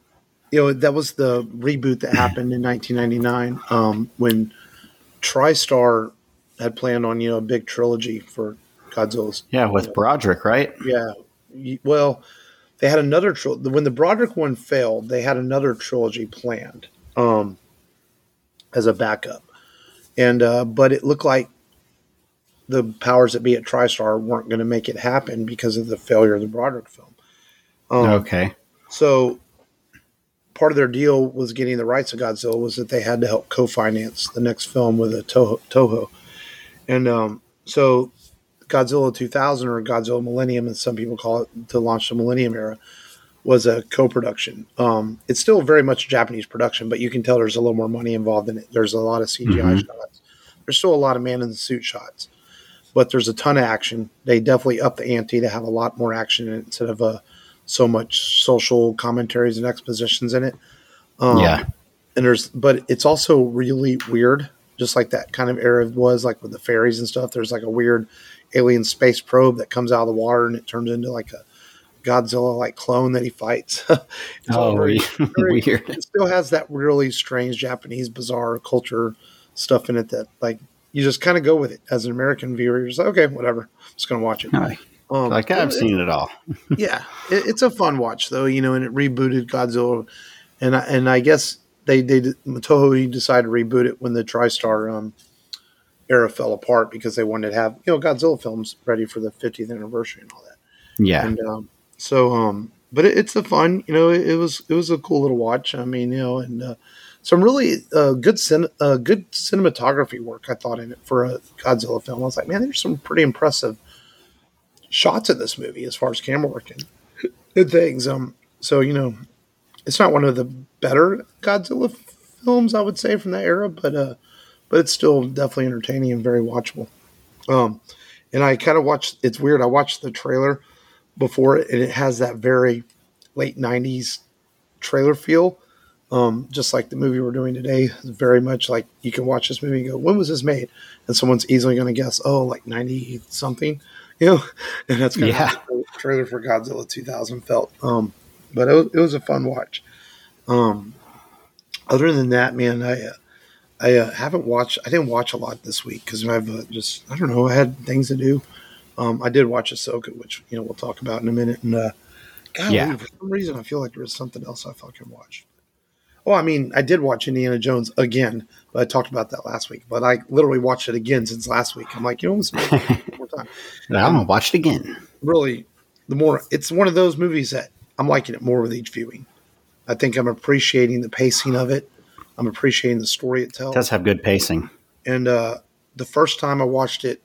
you 0.50 0.60
know 0.60 0.72
that 0.72 0.94
was 0.94 1.12
the 1.12 1.44
reboot 1.44 2.00
that 2.00 2.14
happened 2.14 2.52
in 2.52 2.62
1999 2.62 3.60
um, 3.70 4.10
when 4.16 4.52
TriStar 5.20 6.12
had 6.58 6.76
planned 6.76 7.04
on 7.04 7.20
you 7.20 7.30
know 7.30 7.38
a 7.38 7.42
big 7.42 7.66
trilogy 7.66 8.20
for 8.20 8.56
Godzilla's. 8.90 9.44
Yeah, 9.50 9.66
with 9.66 9.84
you 9.84 9.88
know, 9.88 9.94
Broderick, 9.94 10.44
right? 10.44 10.72
Yeah. 10.84 11.12
Well, 11.84 12.22
they 12.78 12.88
had 12.88 12.98
another. 12.98 13.34
When 13.34 13.84
the 13.84 13.90
Broderick 13.90 14.36
one 14.36 14.56
failed, 14.56 15.08
they 15.08 15.22
had 15.22 15.36
another 15.36 15.74
trilogy 15.74 16.26
planned. 16.26 16.88
Um, 17.16 17.58
as 18.76 18.86
a 18.86 18.92
backup. 18.92 19.42
And 20.16 20.42
uh, 20.42 20.64
but 20.64 20.92
it 20.92 21.02
looked 21.02 21.24
like 21.24 21.48
the 22.68 22.84
powers 23.00 23.32
that 23.32 23.42
be 23.42 23.56
at 23.56 23.64
TriStar 23.64 24.20
weren't 24.20 24.48
going 24.48 24.58
to 24.60 24.64
make 24.64 24.88
it 24.88 24.98
happen 24.98 25.44
because 25.44 25.76
of 25.76 25.88
the 25.88 25.96
failure 25.96 26.34
of 26.34 26.40
the 26.40 26.46
Broderick 26.46 26.88
film. 26.88 27.14
Um, 27.90 28.10
okay. 28.10 28.54
So 28.88 29.38
part 30.54 30.72
of 30.72 30.76
their 30.76 30.88
deal 30.88 31.26
was 31.28 31.52
getting 31.52 31.76
the 31.76 31.84
rights 31.84 32.12
of 32.12 32.20
Godzilla 32.20 32.58
was 32.58 32.76
that 32.76 32.88
they 32.88 33.02
had 33.02 33.20
to 33.20 33.26
help 33.26 33.48
co-finance 33.48 34.28
the 34.30 34.40
next 34.40 34.66
film 34.66 34.98
with 34.98 35.14
a 35.14 35.22
Toho, 35.22 35.60
Toho. 35.70 36.08
and 36.88 37.06
um, 37.06 37.42
so 37.64 38.10
Godzilla 38.68 39.14
2000 39.14 39.68
or 39.68 39.82
Godzilla 39.82 40.22
Millennium, 40.22 40.66
as 40.66 40.80
some 40.80 40.96
people 40.96 41.16
call 41.16 41.42
it, 41.42 41.68
to 41.68 41.78
launch 41.78 42.08
the 42.08 42.14
Millennium 42.14 42.54
era, 42.54 42.78
was 43.46 43.64
a 43.64 43.82
co-production. 43.84 44.66
Um, 44.76 45.20
it's 45.28 45.38
still 45.38 45.62
very 45.62 45.82
much 45.82 46.08
Japanese 46.08 46.46
production, 46.46 46.88
but 46.88 46.98
you 46.98 47.08
can 47.08 47.22
tell 47.22 47.36
there's 47.36 47.54
a 47.54 47.60
little 47.60 47.76
more 47.76 47.88
money 47.88 48.12
involved 48.12 48.48
in 48.48 48.58
it. 48.58 48.66
There's 48.72 48.92
a 48.92 48.98
lot 48.98 49.22
of 49.22 49.28
CGI 49.28 49.46
mm-hmm. 49.46 49.78
shots. 49.78 50.20
There's 50.64 50.78
still 50.78 50.92
a 50.92 50.96
lot 50.96 51.14
of 51.14 51.22
man 51.22 51.42
in 51.42 51.50
the 51.50 51.54
suit 51.54 51.84
shots, 51.84 52.28
but 52.92 53.10
there's 53.10 53.28
a 53.28 53.34
ton 53.34 53.56
of 53.56 53.62
action. 53.62 54.10
They 54.24 54.40
definitely 54.40 54.80
up 54.80 54.96
the 54.96 55.06
ante 55.16 55.40
to 55.40 55.48
have 55.48 55.62
a 55.62 55.70
lot 55.70 55.96
more 55.96 56.12
action 56.12 56.48
instead 56.52 56.90
of 56.90 57.00
uh, 57.00 57.20
so 57.66 57.86
much 57.86 58.42
social 58.42 58.94
commentaries 58.94 59.58
and 59.58 59.66
expositions 59.66 60.34
in 60.34 60.42
it. 60.42 60.56
Um, 61.20 61.38
yeah, 61.38 61.66
and 62.16 62.24
there's, 62.24 62.48
but 62.48 62.84
it's 62.88 63.04
also 63.04 63.44
really 63.44 63.96
weird, 64.08 64.50
just 64.76 64.96
like 64.96 65.10
that 65.10 65.32
kind 65.32 65.50
of 65.50 65.58
era 65.58 65.86
was, 65.86 66.24
like 66.24 66.42
with 66.42 66.50
the 66.50 66.58
fairies 66.58 66.98
and 66.98 67.06
stuff. 67.06 67.30
There's 67.30 67.52
like 67.52 67.62
a 67.62 67.70
weird 67.70 68.08
alien 68.54 68.82
space 68.82 69.20
probe 69.20 69.58
that 69.58 69.70
comes 69.70 69.92
out 69.92 70.02
of 70.02 70.08
the 70.08 70.14
water 70.14 70.46
and 70.46 70.56
it 70.56 70.66
turns 70.66 70.90
into 70.90 71.12
like 71.12 71.32
a 71.32 71.44
Godzilla 72.06 72.56
like 72.56 72.76
clone 72.76 73.12
that 73.12 73.22
he 73.22 73.30
fights. 73.30 73.84
oh, 74.50 74.76
very, 74.76 74.98
very, 75.18 75.62
weird. 75.66 75.88
It 75.90 76.02
still 76.02 76.26
has 76.26 76.50
that 76.50 76.66
really 76.70 77.10
strange 77.10 77.56
Japanese 77.56 78.08
bizarre 78.08 78.58
culture 78.60 79.14
stuff 79.54 79.88
in 79.90 79.96
it 79.96 80.08
that 80.10 80.28
like 80.40 80.60
you 80.92 81.02
just 81.02 81.20
kind 81.20 81.36
of 81.36 81.44
go 81.44 81.56
with 81.56 81.72
it 81.72 81.80
as 81.90 82.04
an 82.04 82.12
American 82.12 82.56
viewer. 82.56 82.78
You're 82.78 82.88
just 82.88 82.98
like, 82.98 83.08
okay, 83.08 83.26
whatever. 83.26 83.62
I'm 83.62 83.92
just 83.94 84.08
gonna 84.08 84.22
watch 84.22 84.44
it. 84.44 84.54
Um, 85.10 85.30
like 85.30 85.50
I've 85.50 85.72
seen 85.72 86.00
it 86.00 86.08
all. 86.08 86.30
yeah, 86.76 87.04
it, 87.30 87.46
it's 87.46 87.62
a 87.62 87.70
fun 87.70 87.98
watch 87.98 88.30
though, 88.30 88.46
you 88.46 88.60
know, 88.60 88.74
and 88.74 88.84
it 88.84 88.94
rebooted 88.94 89.48
Godzilla, 89.48 90.06
and 90.60 90.74
I, 90.74 90.80
and 90.86 91.08
I 91.08 91.20
guess 91.20 91.58
they 91.84 92.02
they 92.02 92.20
Toho 92.20 93.10
decided 93.10 93.42
to 93.44 93.48
reboot 93.52 93.86
it 93.86 94.00
when 94.00 94.14
the 94.14 94.24
TriStar 94.24 94.92
um, 94.92 95.12
era 96.08 96.28
fell 96.28 96.52
apart 96.52 96.90
because 96.90 97.16
they 97.16 97.24
wanted 97.24 97.50
to 97.50 97.54
have 97.54 97.76
you 97.86 97.92
know 97.92 98.00
Godzilla 98.00 98.40
films 98.40 98.76
ready 98.84 99.04
for 99.04 99.20
the 99.20 99.30
50th 99.30 99.70
anniversary 99.70 100.22
and 100.22 100.32
all 100.32 100.42
that. 100.42 100.56
Yeah, 100.98 101.26
and 101.26 101.38
um, 101.40 101.68
so, 101.96 102.32
um, 102.32 102.72
but 102.92 103.04
it, 103.04 103.18
it's 103.18 103.36
a 103.36 103.42
fun, 103.42 103.84
you 103.86 103.94
know, 103.94 104.10
it, 104.10 104.26
it, 104.28 104.36
was 104.36 104.62
it 104.68 104.74
was 104.74 104.90
a 104.90 104.98
cool 104.98 105.22
little 105.22 105.36
watch. 105.36 105.74
I 105.74 105.84
mean, 105.84 106.12
you 106.12 106.18
know, 106.18 106.38
and 106.38 106.62
uh, 106.62 106.74
some 107.22 107.42
really 107.42 107.84
uh, 107.92 108.12
good 108.12 108.38
cin- 108.38 108.68
uh, 108.80 108.96
good 108.96 109.30
cinematography 109.32 110.20
work 110.20 110.46
I 110.48 110.54
thought 110.54 110.78
in 110.78 110.92
it 110.92 110.98
for 111.02 111.24
a 111.24 111.38
Godzilla 111.58 112.02
film. 112.02 112.22
I 112.22 112.26
was 112.26 112.36
like, 112.36 112.48
man, 112.48 112.62
there's 112.62 112.80
some 112.80 112.98
pretty 112.98 113.22
impressive 113.22 113.78
shots 114.88 115.28
in 115.30 115.38
this 115.38 115.58
movie 115.58 115.84
as 115.84 115.96
far 115.96 116.10
as 116.10 116.20
camera 116.20 116.48
work 116.48 116.70
and, 116.70 116.84
and 117.54 117.70
things. 117.70 118.06
Um, 118.06 118.34
so 118.60 118.80
you 118.80 118.92
know, 118.92 119.16
it's 119.86 119.98
not 119.98 120.12
one 120.12 120.24
of 120.24 120.36
the 120.36 120.44
better 120.44 121.26
Godzilla 121.42 121.94
films 122.44 122.74
I 122.74 122.80
would 122.80 122.98
say 122.98 123.16
from 123.16 123.32
that 123.32 123.44
era, 123.44 123.68
but 123.68 123.94
uh, 123.94 124.14
but 124.68 124.80
it's 124.80 124.92
still 124.92 125.24
definitely 125.24 125.66
entertaining 125.66 126.12
and 126.12 126.22
very 126.22 126.40
watchable. 126.40 126.88
Um, 127.48 127.80
and 128.32 128.42
I 128.44 128.56
kind 128.56 128.78
of 128.78 128.84
watched. 128.84 129.18
It's 129.22 129.40
weird. 129.40 129.62
I 129.62 129.66
watched 129.66 130.02
the 130.02 130.10
trailer 130.10 130.60
before 131.18 131.58
it, 131.58 131.70
and 131.70 131.82
it 131.82 131.90
has 131.90 132.18
that 132.18 132.36
very 132.36 132.84
late 133.34 133.58
'90s 133.58 134.20
trailer 134.80 135.14
feel. 135.14 135.58
Um, 136.12 136.46
just 136.52 136.72
like 136.72 136.88
the 136.88 136.94
movie 136.94 137.18
we're 137.18 137.32
doing 137.32 137.52
today 137.52 137.88
very 138.04 138.40
much 138.40 138.68
like 138.68 138.86
you 139.02 139.10
can 139.10 139.26
watch 139.26 139.48
this 139.48 139.60
movie 139.60 139.80
and 139.80 139.88
go, 139.88 139.96
when 139.96 140.16
was 140.16 140.28
this 140.28 140.44
made? 140.44 140.68
And 141.08 141.16
someone's 141.16 141.50
easily 141.50 141.74
going 141.74 141.92
to 141.92 142.00
guess, 142.00 142.20
oh, 142.24 142.44
like 142.44 142.64
90 142.64 143.22
something, 143.28 143.80
you 144.20 144.26
know? 144.26 144.42
And 144.88 145.02
that's 145.02 145.16
kind 145.16 145.32
yeah. 145.32 145.50
of 145.50 145.66
the 145.66 145.84
trailer 145.98 146.24
for 146.24 146.40
Godzilla 146.40 146.88
2000 146.88 147.40
felt. 147.40 147.72
Um, 147.82 148.12
but 148.54 148.68
it 148.68 148.72
was, 148.72 148.86
it 148.86 148.98
was 149.00 149.14
a 149.14 149.20
fun 149.20 149.46
watch. 149.46 149.82
Um, 150.46 150.94
other 151.88 152.12
than 152.12 152.28
that, 152.30 152.54
man, 152.54 152.82
I, 152.82 153.02
uh, 153.02 153.12
I 153.80 153.96
uh, 153.96 154.10
haven't 154.12 154.46
watched, 154.46 154.78
I 154.86 154.90
didn't 154.90 155.08
watch 155.08 155.32
a 155.32 155.36
lot 155.36 155.62
this 155.64 155.84
week 155.84 156.04
because 156.04 156.26
I've 156.26 156.48
uh, 156.48 156.62
just, 156.70 157.04
I 157.10 157.16
don't 157.16 157.30
know, 157.30 157.48
I 157.48 157.54
had 157.54 157.78
things 157.80 158.08
to 158.08 158.16
do. 158.16 158.42
Um, 158.98 159.22
I 159.22 159.28
did 159.28 159.46
watch 159.46 159.72
Ahsoka, 159.72 160.16
which 160.16 160.42
you 160.48 160.56
know 160.56 160.62
we'll 160.62 160.74
talk 160.74 161.00
about 161.00 161.22
in 161.22 161.28
a 161.28 161.32
minute. 161.32 161.62
And 161.62 161.74
uh, 161.74 161.90
God, 162.54 162.72
yeah. 162.72 162.96
for 162.96 163.06
some 163.18 163.30
reason, 163.30 163.58
I 163.58 163.62
feel 163.62 163.80
like 163.80 163.92
there 163.92 164.02
was 164.02 164.12
something 164.12 164.44
else 164.44 164.66
I 164.66 164.72
fucking 164.72 165.10
watched. 165.10 165.46
Oh, 166.24 166.32
I 166.32 166.42
mean, 166.42 166.72
I 166.74 166.82
did 166.82 167.00
watch 167.00 167.28
Indiana 167.28 167.58
Jones 167.58 167.92
again, 167.98 168.48
but 168.72 168.82
I 168.82 168.84
talked 168.84 169.10
about 169.10 169.30
that 169.30 169.46
last 169.46 169.70
week. 169.70 169.84
But 169.88 170.02
I 170.02 170.18
literally 170.28 170.58
watched 170.58 170.88
it 170.88 170.96
again 170.96 171.24
since 171.24 171.46
last 171.46 171.76
week. 171.76 171.94
I'm 171.94 172.02
like, 172.02 172.22
you 172.22 172.30
know, 172.30 172.34
let's 172.36 172.52
more 172.52 173.28
time. 173.28 173.48
I'm 173.90 174.14
gonna 174.14 174.24
watch 174.24 174.54
it 174.54 174.58
again. 174.58 174.96
Really, 175.22 175.66
the 176.08 176.16
more 176.16 176.42
it's 176.50 176.72
one 176.72 176.88
of 176.88 176.94
those 176.94 177.16
movies 177.16 177.50
that 177.50 177.70
I'm 177.98 178.08
liking 178.08 178.34
it 178.34 178.42
more 178.42 178.60
with 178.62 178.74
each 178.74 178.90
viewing. 178.90 179.26
I 179.88 179.94
think 179.94 180.16
I'm 180.16 180.26
appreciating 180.26 181.00
the 181.00 181.08
pacing 181.08 181.54
of 181.54 181.70
it. 181.70 181.88
I'm 182.38 182.46
appreciating 182.46 182.98
the 182.98 183.06
story 183.06 183.42
it 183.42 183.52
tells. 183.52 183.74
It 183.74 183.78
does 183.78 183.88
have 183.90 184.04
good 184.04 184.22
pacing. 184.22 184.68
And 185.06 185.28
uh, 185.28 185.58
the 185.94 186.04
first 186.04 186.40
time 186.40 186.60
I 186.60 186.64
watched 186.64 187.04
it, 187.04 187.22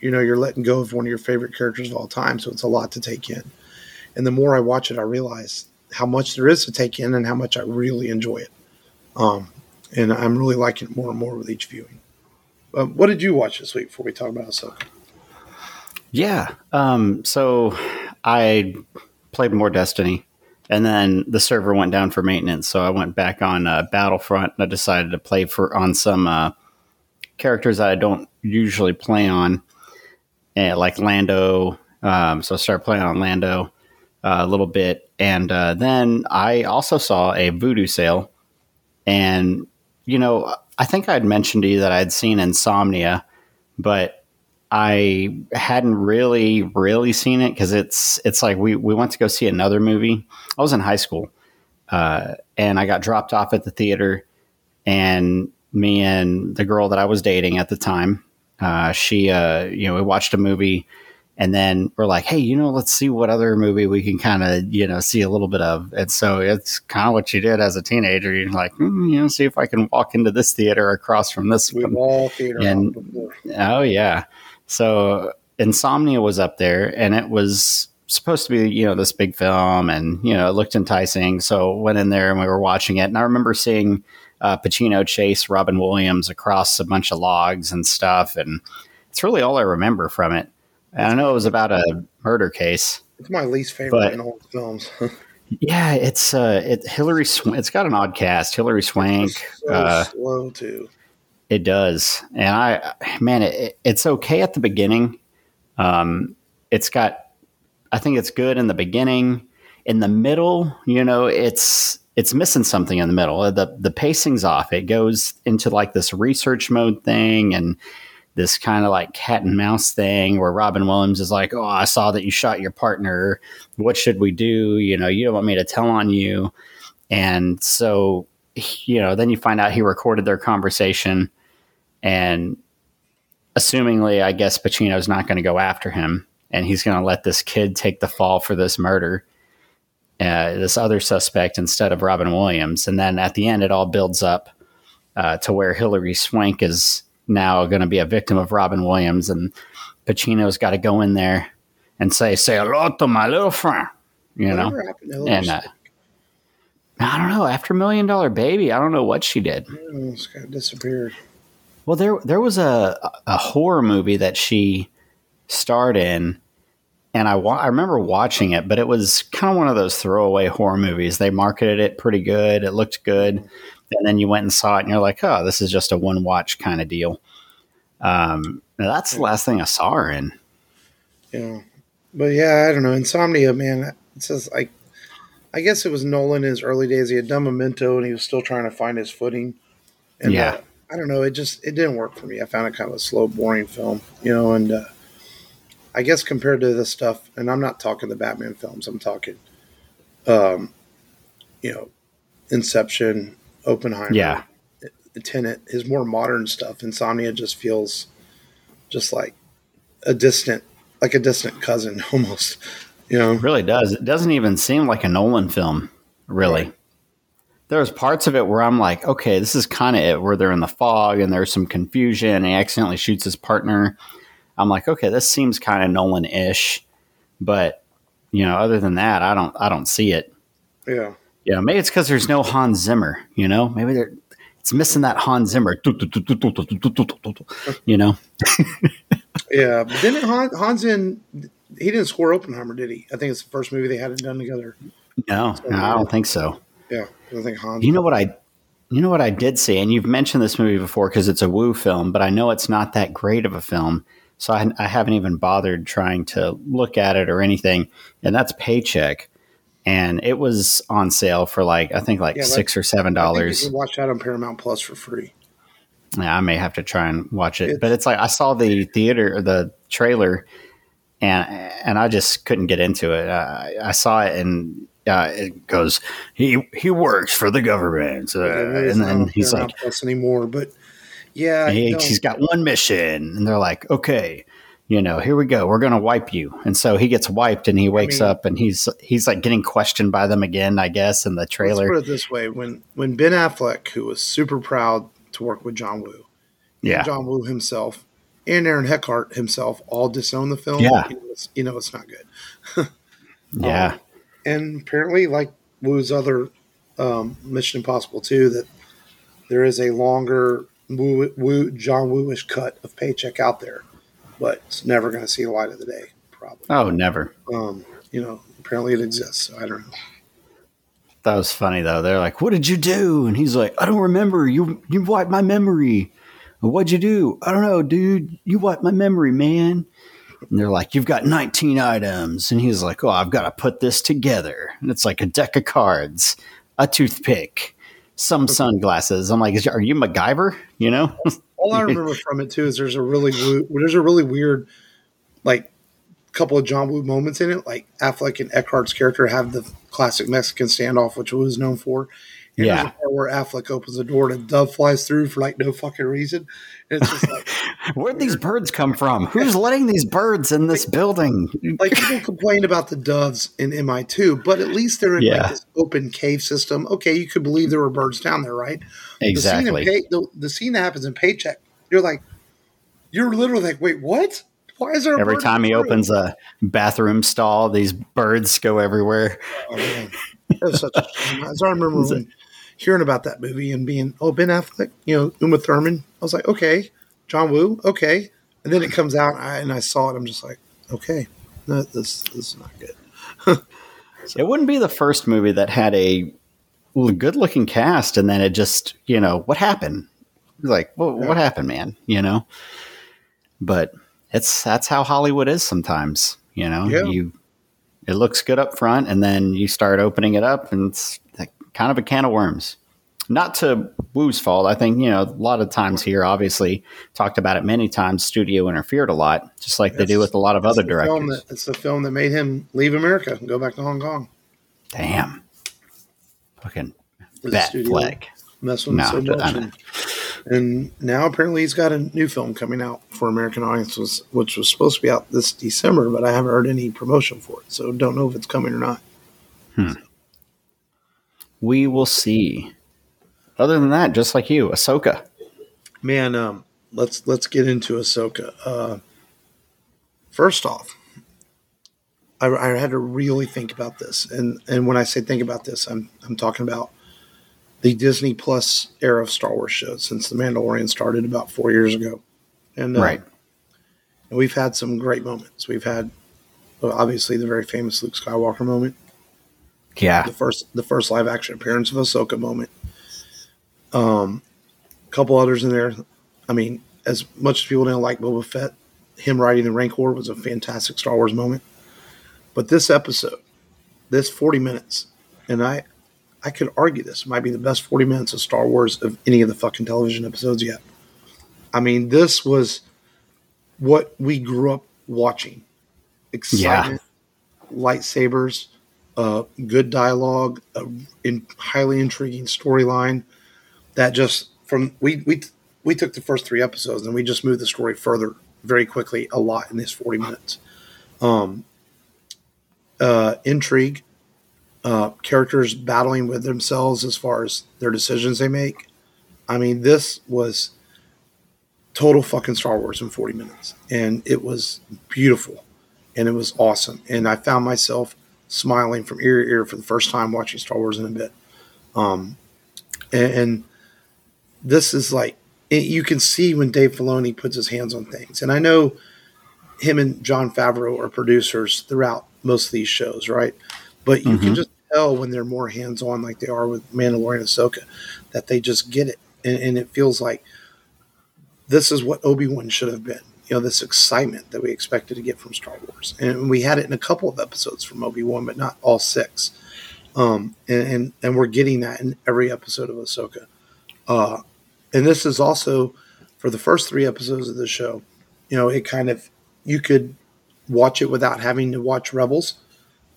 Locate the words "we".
14.04-14.12, 48.56-48.76, 48.76-48.94, 59.94-60.02, 63.86-64.02, 82.38-82.46, 124.20-124.30, 285.36-285.46, 441.60-441.86, 494.18-494.38, 504.98-505.16, 505.26-505.42, 505.84-505.94, 507.14-507.22, 554.62-554.70, 556.48-556.62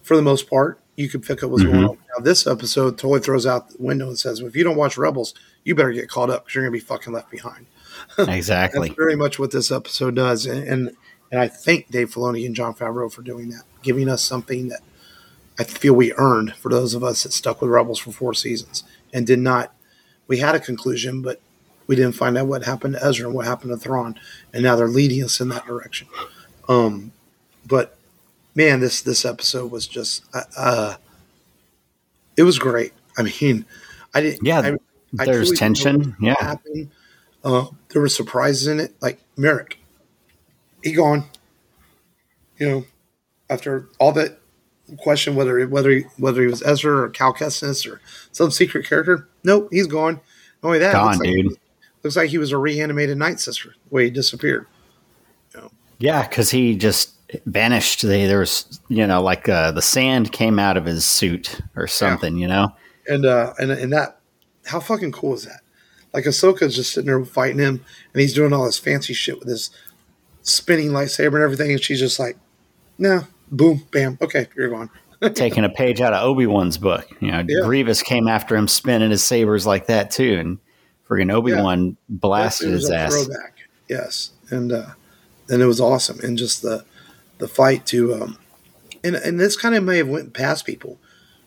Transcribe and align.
For 0.01 0.15
the 0.15 0.21
most 0.21 0.49
part, 0.49 0.79
you 0.95 1.09
could 1.09 1.23
pick 1.23 1.43
up 1.43 1.49
what's 1.49 1.63
going 1.63 1.75
mm-hmm. 1.75 1.89
on. 1.91 1.97
Now, 2.17 2.23
this 2.23 2.45
episode 2.45 2.97
totally 2.97 3.21
throws 3.21 3.45
out 3.45 3.69
the 3.69 3.81
window 3.81 4.07
and 4.07 4.19
says, 4.19 4.41
well, 4.41 4.49
"If 4.49 4.55
you 4.55 4.63
don't 4.63 4.75
watch 4.75 4.97
Rebels, 4.97 5.33
you 5.63 5.75
better 5.75 5.93
get 5.93 6.09
caught 6.09 6.29
up 6.29 6.43
because 6.43 6.55
you're 6.55 6.63
going 6.63 6.73
to 6.73 6.83
be 6.83 6.85
fucking 6.85 7.13
left 7.13 7.31
behind." 7.31 7.65
Exactly. 8.17 8.89
That's 8.89 8.97
very 8.97 9.15
much 9.15 9.39
what 9.39 9.51
this 9.51 9.71
episode 9.71 10.15
does, 10.15 10.45
and, 10.45 10.67
and 10.67 10.97
and 11.31 11.41
I 11.41 11.47
thank 11.47 11.89
Dave 11.89 12.13
Filoni 12.13 12.45
and 12.45 12.55
Jon 12.55 12.73
Favreau 12.73 13.11
for 13.11 13.21
doing 13.21 13.49
that, 13.49 13.63
giving 13.81 14.09
us 14.09 14.21
something 14.21 14.67
that 14.67 14.81
I 15.57 15.63
feel 15.63 15.93
we 15.93 16.13
earned 16.13 16.53
for 16.53 16.69
those 16.69 16.93
of 16.93 17.03
us 17.03 17.23
that 17.23 17.33
stuck 17.33 17.61
with 17.61 17.71
Rebels 17.71 17.99
for 17.99 18.11
four 18.11 18.33
seasons 18.33 18.83
and 19.13 19.25
did 19.25 19.39
not. 19.39 19.73
We 20.27 20.37
had 20.37 20.53
a 20.53 20.59
conclusion, 20.59 21.21
but 21.21 21.41
we 21.87 21.95
didn't 21.95 22.13
find 22.13 22.37
out 22.37 22.47
what 22.47 22.63
happened 22.63 22.95
to 22.95 23.05
Ezra 23.05 23.27
and 23.27 23.35
what 23.35 23.45
happened 23.45 23.71
to 23.71 23.77
Thrawn, 23.77 24.19
and 24.53 24.63
now 24.63 24.75
they're 24.75 24.87
leading 24.87 25.23
us 25.23 25.39
in 25.39 25.49
that 25.49 25.65
direction. 25.65 26.07
Um, 26.67 27.11
but 27.65 27.97
man, 28.55 28.79
this 28.79 29.01
this 29.01 29.25
episode 29.25 29.71
was 29.71 29.87
just 29.87 30.23
uh, 30.33 30.43
uh 30.57 30.95
it 32.37 32.43
was 32.43 32.59
great. 32.59 32.93
I 33.17 33.23
mean, 33.23 33.65
I 34.13 34.21
didn't. 34.21 34.45
Yeah, 34.45 34.59
I, 34.59 35.21
I 35.21 35.25
there's 35.25 35.51
tension. 35.51 36.15
Yeah, 36.19 36.35
happened. 36.39 36.91
Uh, 37.43 37.67
there 37.89 38.01
were 38.01 38.09
surprises 38.09 38.67
in 38.67 38.79
it, 38.79 38.95
like 39.01 39.19
Marrok. 39.37 39.77
He 40.83 40.93
gone. 40.93 41.25
You 42.57 42.69
know, 42.69 42.85
after 43.49 43.89
all 43.99 44.11
that 44.13 44.39
question 44.97 45.35
whether 45.35 45.65
whether 45.67 45.89
he, 45.89 46.01
whether 46.17 46.41
he 46.41 46.47
was 46.47 46.61
Ezra 46.63 47.03
or 47.03 47.09
Cal 47.09 47.33
Kestis 47.33 47.89
or 47.89 48.01
some 48.31 48.51
secret 48.51 48.85
character. 48.85 49.27
Nope, 49.43 49.69
he's 49.71 49.87
gone. 49.87 50.19
Not 50.61 50.69
only 50.69 50.79
that, 50.79 50.93
gone, 50.93 51.17
looks 51.17 51.27
dude. 51.27 51.57
Looks 52.03 52.15
like 52.15 52.29
he 52.29 52.37
was 52.37 52.51
a 52.51 52.57
reanimated 52.57 53.17
Night 53.17 53.39
Sister. 53.39 53.75
The 53.89 53.95
way 53.95 54.05
he 54.05 54.09
disappeared. 54.09 54.67
You 55.53 55.61
know? 55.61 55.71
Yeah, 55.99 56.27
because 56.27 56.51
he 56.51 56.75
just 56.75 57.13
vanished. 57.45 58.01
There 58.01 58.39
was, 58.39 58.81
you 58.89 59.07
know, 59.07 59.21
like 59.21 59.47
uh, 59.47 59.71
the 59.71 59.81
sand 59.81 60.31
came 60.31 60.59
out 60.59 60.77
of 60.77 60.85
his 60.85 61.05
suit 61.05 61.61
or 61.75 61.87
something. 61.87 62.35
Yeah. 62.35 62.41
You 62.41 62.47
know, 62.47 62.75
and 63.07 63.25
uh, 63.25 63.53
and 63.57 63.71
and 63.71 63.93
that 63.93 64.19
how 64.65 64.79
fucking 64.79 65.11
cool 65.11 65.33
is 65.33 65.45
that? 65.45 65.61
Like 66.13 66.25
Ahsoka's 66.25 66.75
just 66.75 66.93
sitting 66.93 67.07
there 67.07 67.23
fighting 67.25 67.59
him, 67.59 67.83
and 68.13 68.21
he's 68.21 68.33
doing 68.33 68.53
all 68.53 68.65
this 68.65 68.77
fancy 68.77 69.13
shit 69.13 69.39
with 69.39 69.47
his 69.47 69.71
spinning 70.41 70.89
lightsaber 70.89 71.35
and 71.35 71.43
everything, 71.43 71.71
and 71.71 71.81
she's 71.81 71.99
just 71.99 72.19
like, 72.19 72.37
"No, 72.97 73.23
boom, 73.51 73.83
bam, 73.91 74.17
okay, 74.21 74.47
you're 74.55 74.69
gone." 74.69 74.89
Taking 75.33 75.63
a 75.63 75.69
page 75.69 76.01
out 76.01 76.13
of 76.13 76.23
Obi 76.23 76.45
Wan's 76.45 76.77
book, 76.77 77.07
you 77.19 77.31
know, 77.31 77.43
yeah. 77.47 77.61
Grievous 77.63 78.03
came 78.03 78.27
after 78.27 78.55
him 78.55 78.67
spinning 78.67 79.09
his 79.09 79.23
sabers 79.23 79.65
like 79.65 79.87
that 79.87 80.11
too, 80.11 80.37
and 80.39 80.59
friggin' 81.13 81.31
Obi 81.31 81.53
Wan 81.53 81.85
yeah. 81.85 81.93
blasted 82.09 82.71
his 82.71 82.89
ass. 82.89 83.13
Throwback. 83.25 83.57
Yes, 83.89 84.31
and 84.49 84.71
uh, 84.71 84.91
and 85.49 85.61
it 85.61 85.65
was 85.65 85.81
awesome, 85.81 86.19
and 86.21 86.37
just 86.37 86.61
the 86.61 86.85
the 87.37 87.47
fight 87.47 87.85
to, 87.87 88.13
um, 88.15 88.37
and 89.03 89.15
and 89.15 89.39
this 89.39 89.57
kind 89.57 89.75
of 89.75 89.83
may 89.83 89.97
have 89.97 90.07
went 90.07 90.33
past 90.33 90.65
people. 90.65 90.99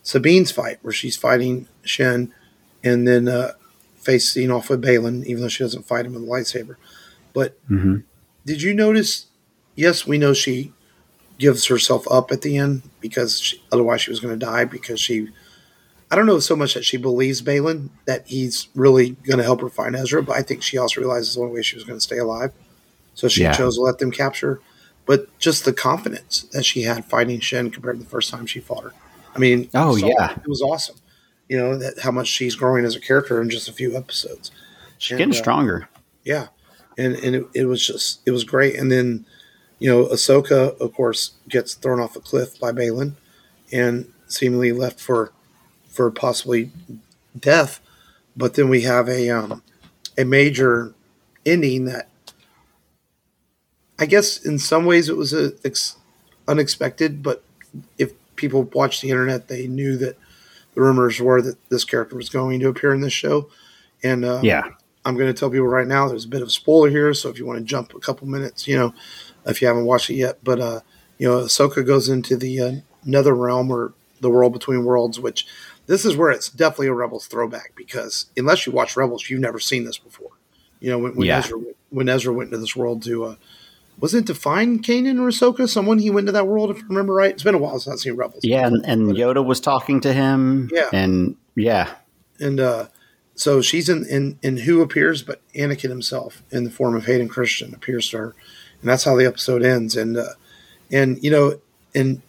Sabine's 0.03 0.53
fight, 0.53 0.79
where 0.83 0.93
she's 0.93 1.17
fighting 1.17 1.67
Shin, 1.83 2.33
and 2.85 3.09
then 3.09 3.29
uh, 3.29 3.53
facing 3.97 4.51
off 4.51 4.71
with 4.71 4.83
Baylan, 4.83 5.25
even 5.25 5.43
though 5.43 5.49
she 5.49 5.65
doesn't 5.65 5.87
fight 5.87 6.07
him 6.07 6.15
with 6.15 6.23
a 6.23 6.27
lightsaber. 6.27 6.77
But 7.33 7.59
mm-hmm. 7.69 7.99
did 8.45 8.63
you 8.63 8.75
notice? 8.75 9.27
Yes, 9.75 10.07
we 10.07 10.17
know 10.17 10.33
she 10.33 10.73
gives 11.39 11.67
herself 11.67 12.07
up 12.11 12.33
at 12.33 12.41
the 12.43 12.57
end 12.57 12.83
because 13.01 13.41
she, 13.41 13.63
otherwise 13.71 14.01
she 14.01 14.11
was 14.11 14.21
going 14.21 14.39
to 14.39 14.47
die 14.47 14.65
because 14.65 15.01
she 15.01 15.29
I 16.11 16.17
don't 16.17 16.27
know 16.27 16.39
so 16.39 16.55
much 16.55 16.75
that 16.75 16.85
she 16.85 16.97
believes 16.97 17.43
Baylan 17.43 17.89
that 18.05 18.27
he's 18.27 18.69
really 18.75 19.11
going 19.11 19.39
to 19.39 19.45
help 19.45 19.61
her 19.61 19.69
find 19.69 19.97
Ezra, 19.97 20.23
but 20.23 20.37
I 20.37 20.43
think 20.43 20.63
she 20.63 20.79
also 20.79 21.01
realizes 21.01 21.35
the 21.35 21.41
only 21.41 21.55
way 21.55 21.63
she 21.63 21.77
was 21.77 21.85
going 21.85 21.97
to 21.97 22.03
stay 22.03 22.19
alive. 22.19 22.53
So 23.15 23.29
she 23.29 23.43
yeah. 23.43 23.53
chose 23.53 23.77
to 23.77 23.81
let 23.81 23.99
them 23.99 24.13
capture. 24.13 24.61
But 25.07 25.37
just 25.39 25.65
the 25.65 25.73
confidence 25.73 26.43
that 26.53 26.65
she 26.65 26.83
had 26.83 27.05
fighting 27.05 27.41
Shin 27.41 27.71
compared 27.71 27.99
to 27.99 28.05
the 28.05 28.11
first 28.11 28.31
time 28.31 28.47
she 28.47 28.61
fought 28.61 28.85
her. 28.85 28.93
I 29.35 29.39
mean, 29.39 29.69
oh 29.75 29.97
yeah, 29.97 30.33
it 30.33 30.49
was 30.49 30.63
awesome. 30.63 30.97
You 31.49 31.59
know 31.59 31.79
that 31.79 32.01
how 32.01 32.11
much 32.11 32.27
she's 32.27 32.57
growing 32.57 32.85
as 32.85 32.97
a 32.97 33.01
character 33.01 33.41
in 33.41 33.49
just 33.49 33.69
a 33.69 33.73
few 33.73 33.97
episodes. 33.97 34.51
She's 34.99 35.13
and, 35.13 35.19
getting 35.19 35.35
uh, 35.35 35.37
stronger. 35.37 35.89
Yeah, 36.25 36.49
and 36.99 37.15
and 37.17 37.37
it, 37.37 37.47
it 37.55 37.65
was 37.67 37.87
just 37.87 38.21
it 38.27 38.33
was 38.33 38.43
great. 38.43 38.75
And 38.77 38.91
then 38.91 39.27
you 39.79 39.91
know, 39.91 40.07
Ahsoka, 40.07 40.79
of 40.81 40.93
course, 40.95 41.33
gets 41.49 41.75
thrown 41.75 42.01
off 42.01 42.17
a 42.17 42.21
cliff 42.21 42.59
by 42.59 42.73
Baylan 42.73 43.13
and 43.71 44.13
seemingly 44.27 44.73
left 44.73 44.99
for 44.99 45.33
for 45.97 46.11
possibly 46.11 46.71
death. 47.39 47.81
But 48.37 48.55
then 48.55 48.69
we 48.69 48.83
have 48.83 49.09
a 49.09 49.31
um, 49.31 49.63
a 50.19 50.25
major 50.25 50.95
ending 51.45 51.87
that 51.87 52.09
I 53.99 54.07
guess 54.07 54.45
in 54.45 54.59
some 54.59 54.85
ways 54.85 55.09
it 55.09 55.17
was 55.17 55.33
a, 55.33 55.53
ex- 55.65 55.97
unexpected, 56.47 57.23
but 57.23 57.43
if 57.99 58.13
people 58.37 58.65
watched 58.65 59.03
the 59.03 59.11
internet, 59.11 59.49
they 59.49 59.67
knew 59.67 59.97
that 59.97 60.19
the 60.75 60.83
rumors 60.83 61.21
were 61.21 61.41
that 61.41 61.57
this 61.71 61.85
character 61.85 62.17
was 62.17 62.29
going 62.29 62.61
to 62.61 62.69
appear 62.69 62.93
in 62.93 63.01
this 63.01 63.13
show. 63.13 63.49
And 64.03 64.25
uh, 64.25 64.41
yeah, 64.43 64.69
I'm 65.05 65.17
going 65.17 65.33
to 65.33 65.39
tell 65.39 65.51
people 65.51 65.67
right 65.67 65.87
now 65.87 66.09
there's 66.09 66.27
a 66.27 66.29
bit 66.29 66.43
of 66.43 66.53
spoiler 66.53 66.91
here, 66.91 67.15
so 67.15 67.31
if 67.31 67.39
you 67.39 67.47
want 67.47 67.59
to 67.59 67.65
jump 67.65 67.95
a 67.95 68.01
couple 68.01 68.27
minutes, 68.27 68.69
you 68.69 68.77
know, 68.77 68.93
if 69.47 69.63
you 69.63 69.69
haven't 69.69 69.87
watched 69.87 70.11
it 70.11 70.17
yet. 70.17 70.45
But 70.45 70.61
uh, 70.61 70.81
you 71.17 71.29
know, 71.29 71.39
Ahsoka 71.39 71.87
goes 71.87 72.11
into 72.11 72.37
the 72.37 72.61
uh, 72.61 72.73
Nether 73.05 73.35
realm 73.35 73.71
or 73.71 73.95
the 74.21 74.31
world 74.31 74.53
between 74.53 74.85
worlds, 74.85 75.19
which 75.19 75.47
this 75.87 76.05
is 76.05 76.17
where 76.17 76.31
it's 76.31 76.49
definitely 76.49 76.89
a 76.89 76.95
Rebels 76.95 77.27
throwback 77.27 77.73
because 77.77 78.27
unless 78.37 78.67
you 78.67 78.73
watch 78.73 78.97
Rebels, 78.97 79.29
you've 79.29 79.41
never 79.41 79.61
seen 79.61 79.85
this 79.85 79.99
before. 79.99 80.31
You 80.81 80.91
know, 80.91 80.99
when, 80.99 81.15
when 81.17 81.29
yeah. 81.29 81.39
Ezra 81.39 81.59
when 81.91 82.09
Ezra 82.09 82.33
went 82.33 82.49
into 82.49 82.59
this 82.59 82.77
world 82.77 83.03
to 83.05 83.25
uh, 83.25 83.35
was 83.99 84.15
it 84.15 84.27
to 84.27 84.35
find 84.35 84.83
Kanan 84.83 85.19
or 85.19 85.29
Ahsoka? 85.29 85.69
Someone 85.69 85.99
he 85.99 86.11
went 86.11 86.27
to 86.27 86.33
that 86.33 86.47
world, 86.47 86.71
if 86.71 86.79
I 86.79 86.87
remember 86.89 87.15
right. 87.15 87.31
It's 87.31 87.43
been 87.43 87.55
a 87.55 87.59
while 87.59 87.79
since 87.79 87.95
I've 87.95 88.01
seen 88.01 88.17
Rebels. 88.17 88.45
Yeah, 88.45 88.67
and, 88.67 88.85
and 88.85 89.13
Yoda 89.13 89.45
was 89.45 89.61
talking 89.61 90.01
to 90.03 90.13
him. 90.13 90.71
Yeah, 90.73 90.91
and 90.93 91.37
yeah, 91.55 91.95
and 92.39 92.61
uh, 92.61 92.89
so 93.35 93.63
she's 93.63 93.89
in, 93.89 94.05
in 94.07 94.39
in 94.43 94.59
who 94.59 94.83
appears, 94.83 95.23
but 95.23 95.41
Anakin 95.55 95.89
himself 95.89 96.43
in 96.51 96.65
the 96.65 96.71
form 96.71 96.95
of 96.95 97.07
Hayden 97.07 97.29
Christian 97.29 97.75
appears 97.75 98.11
to 98.11 98.19
her, 98.19 98.35
and 98.81 98.91
that's 98.91 99.05
how 99.05 99.17
the 99.17 99.27
episode 99.27 99.63
ends. 99.63 99.97
And 99.97 100.17
uh, 100.17 100.35
and 100.91 101.23
you 101.23 101.31
know, 101.31 101.61
and 101.95 102.21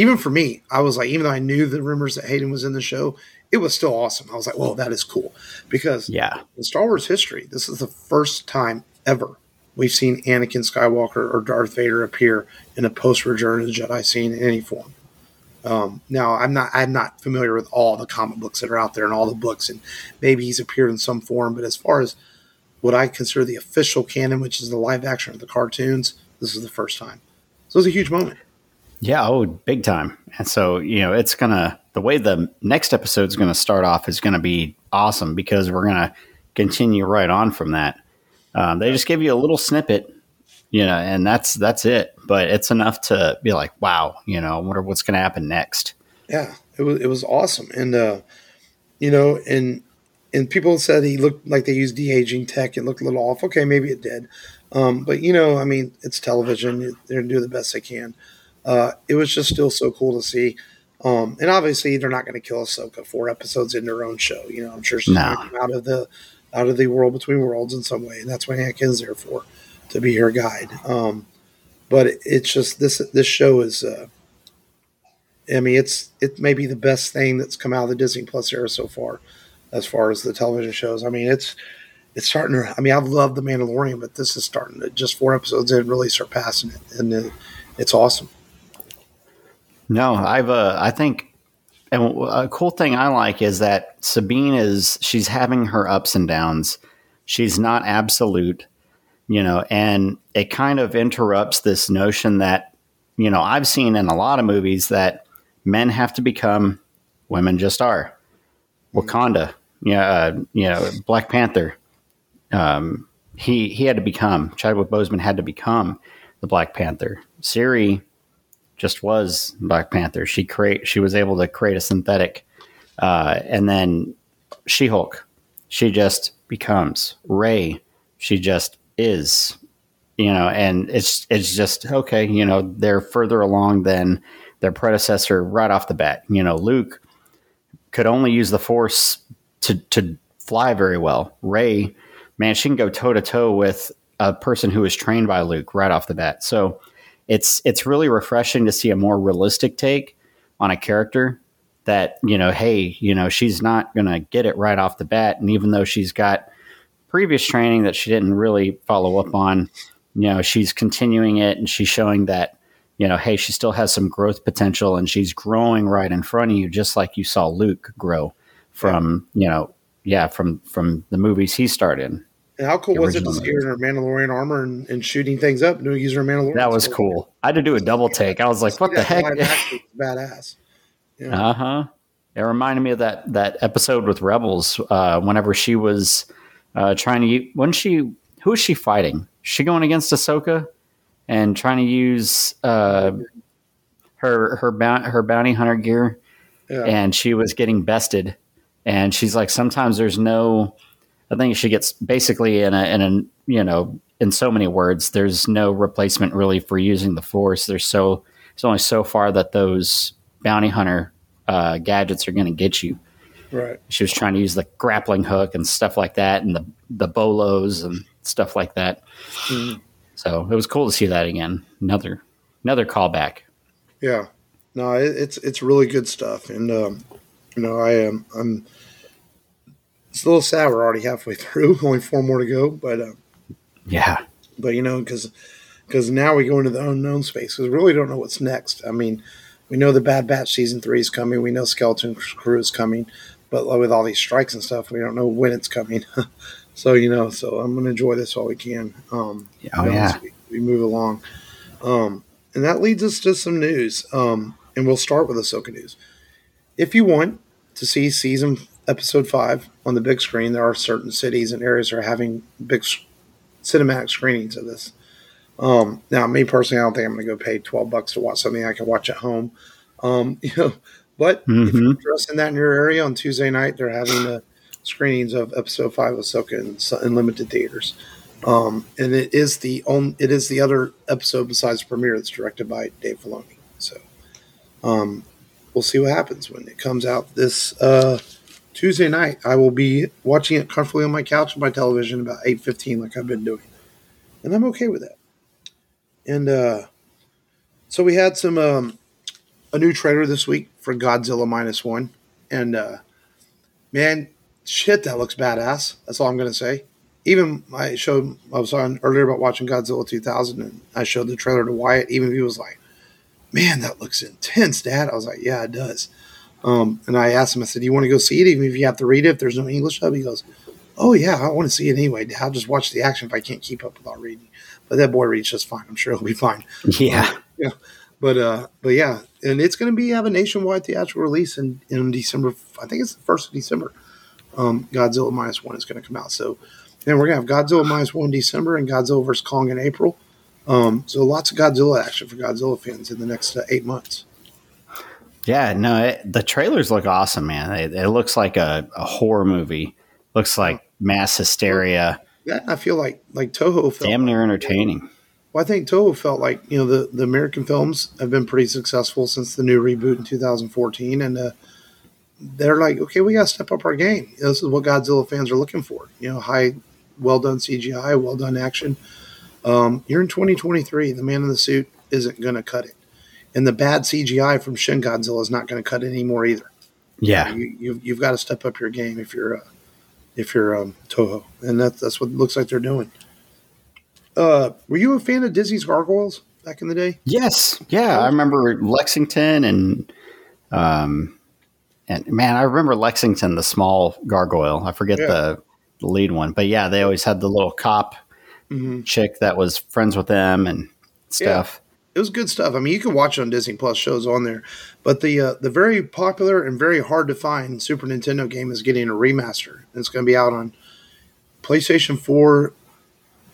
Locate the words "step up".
363.46-363.84, 378.38-378.80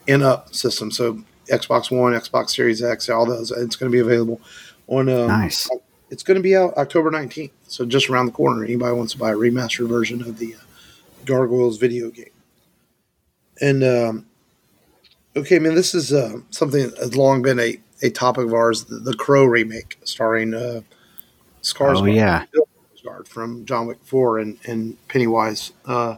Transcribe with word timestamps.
and 0.08 0.22
up 0.22 0.54
system, 0.54 0.90
so 0.90 1.22
Xbox 1.50 1.90
One, 1.90 2.14
Xbox 2.14 2.50
Series 2.50 2.82
X, 2.82 3.10
all 3.10 3.26
those. 3.26 3.50
It's 3.50 3.76
going 3.76 3.92
to 3.92 3.94
be 3.94 4.00
available 4.00 4.40
on. 4.88 5.08
Um, 5.10 5.28
nice. 5.28 5.68
It's 6.08 6.22
going 6.22 6.36
to 6.36 6.42
be 6.42 6.56
out 6.56 6.76
October 6.78 7.10
nineteenth, 7.10 7.52
so 7.66 7.84
just 7.84 8.08
around 8.08 8.26
the 8.26 8.32
corner. 8.32 8.64
Anybody 8.64 8.94
wants 8.96 9.12
to 9.12 9.18
buy 9.18 9.32
a 9.32 9.36
remastered 9.36 9.88
version 9.88 10.22
of 10.22 10.38
the 10.38 10.54
uh, 10.54 10.58
Gargoyles 11.26 11.76
video 11.76 12.10
game, 12.10 12.30
and 13.60 13.84
um, 13.84 14.26
Okay, 15.36 15.58
man, 15.58 15.74
this 15.74 15.94
is 15.94 16.14
uh, 16.14 16.38
something 16.48 16.82
that 16.82 16.96
has 16.96 17.14
long 17.14 17.42
been 17.42 17.60
a, 17.60 17.78
a 18.02 18.10
topic 18.10 18.46
of 18.46 18.54
ours 18.54 18.84
the, 18.84 18.96
the 18.96 19.14
Crow 19.14 19.44
remake 19.44 19.98
starring 20.04 20.54
uh, 20.54 20.80
Skarsgård. 21.62 22.02
Oh, 22.02 22.04
yeah. 22.04 22.44
From 23.24 23.64
John 23.64 23.86
Wick 23.86 23.98
4 24.02 24.40
and, 24.40 24.58
and 24.66 25.08
Pennywise. 25.08 25.72
Uh, 25.84 26.16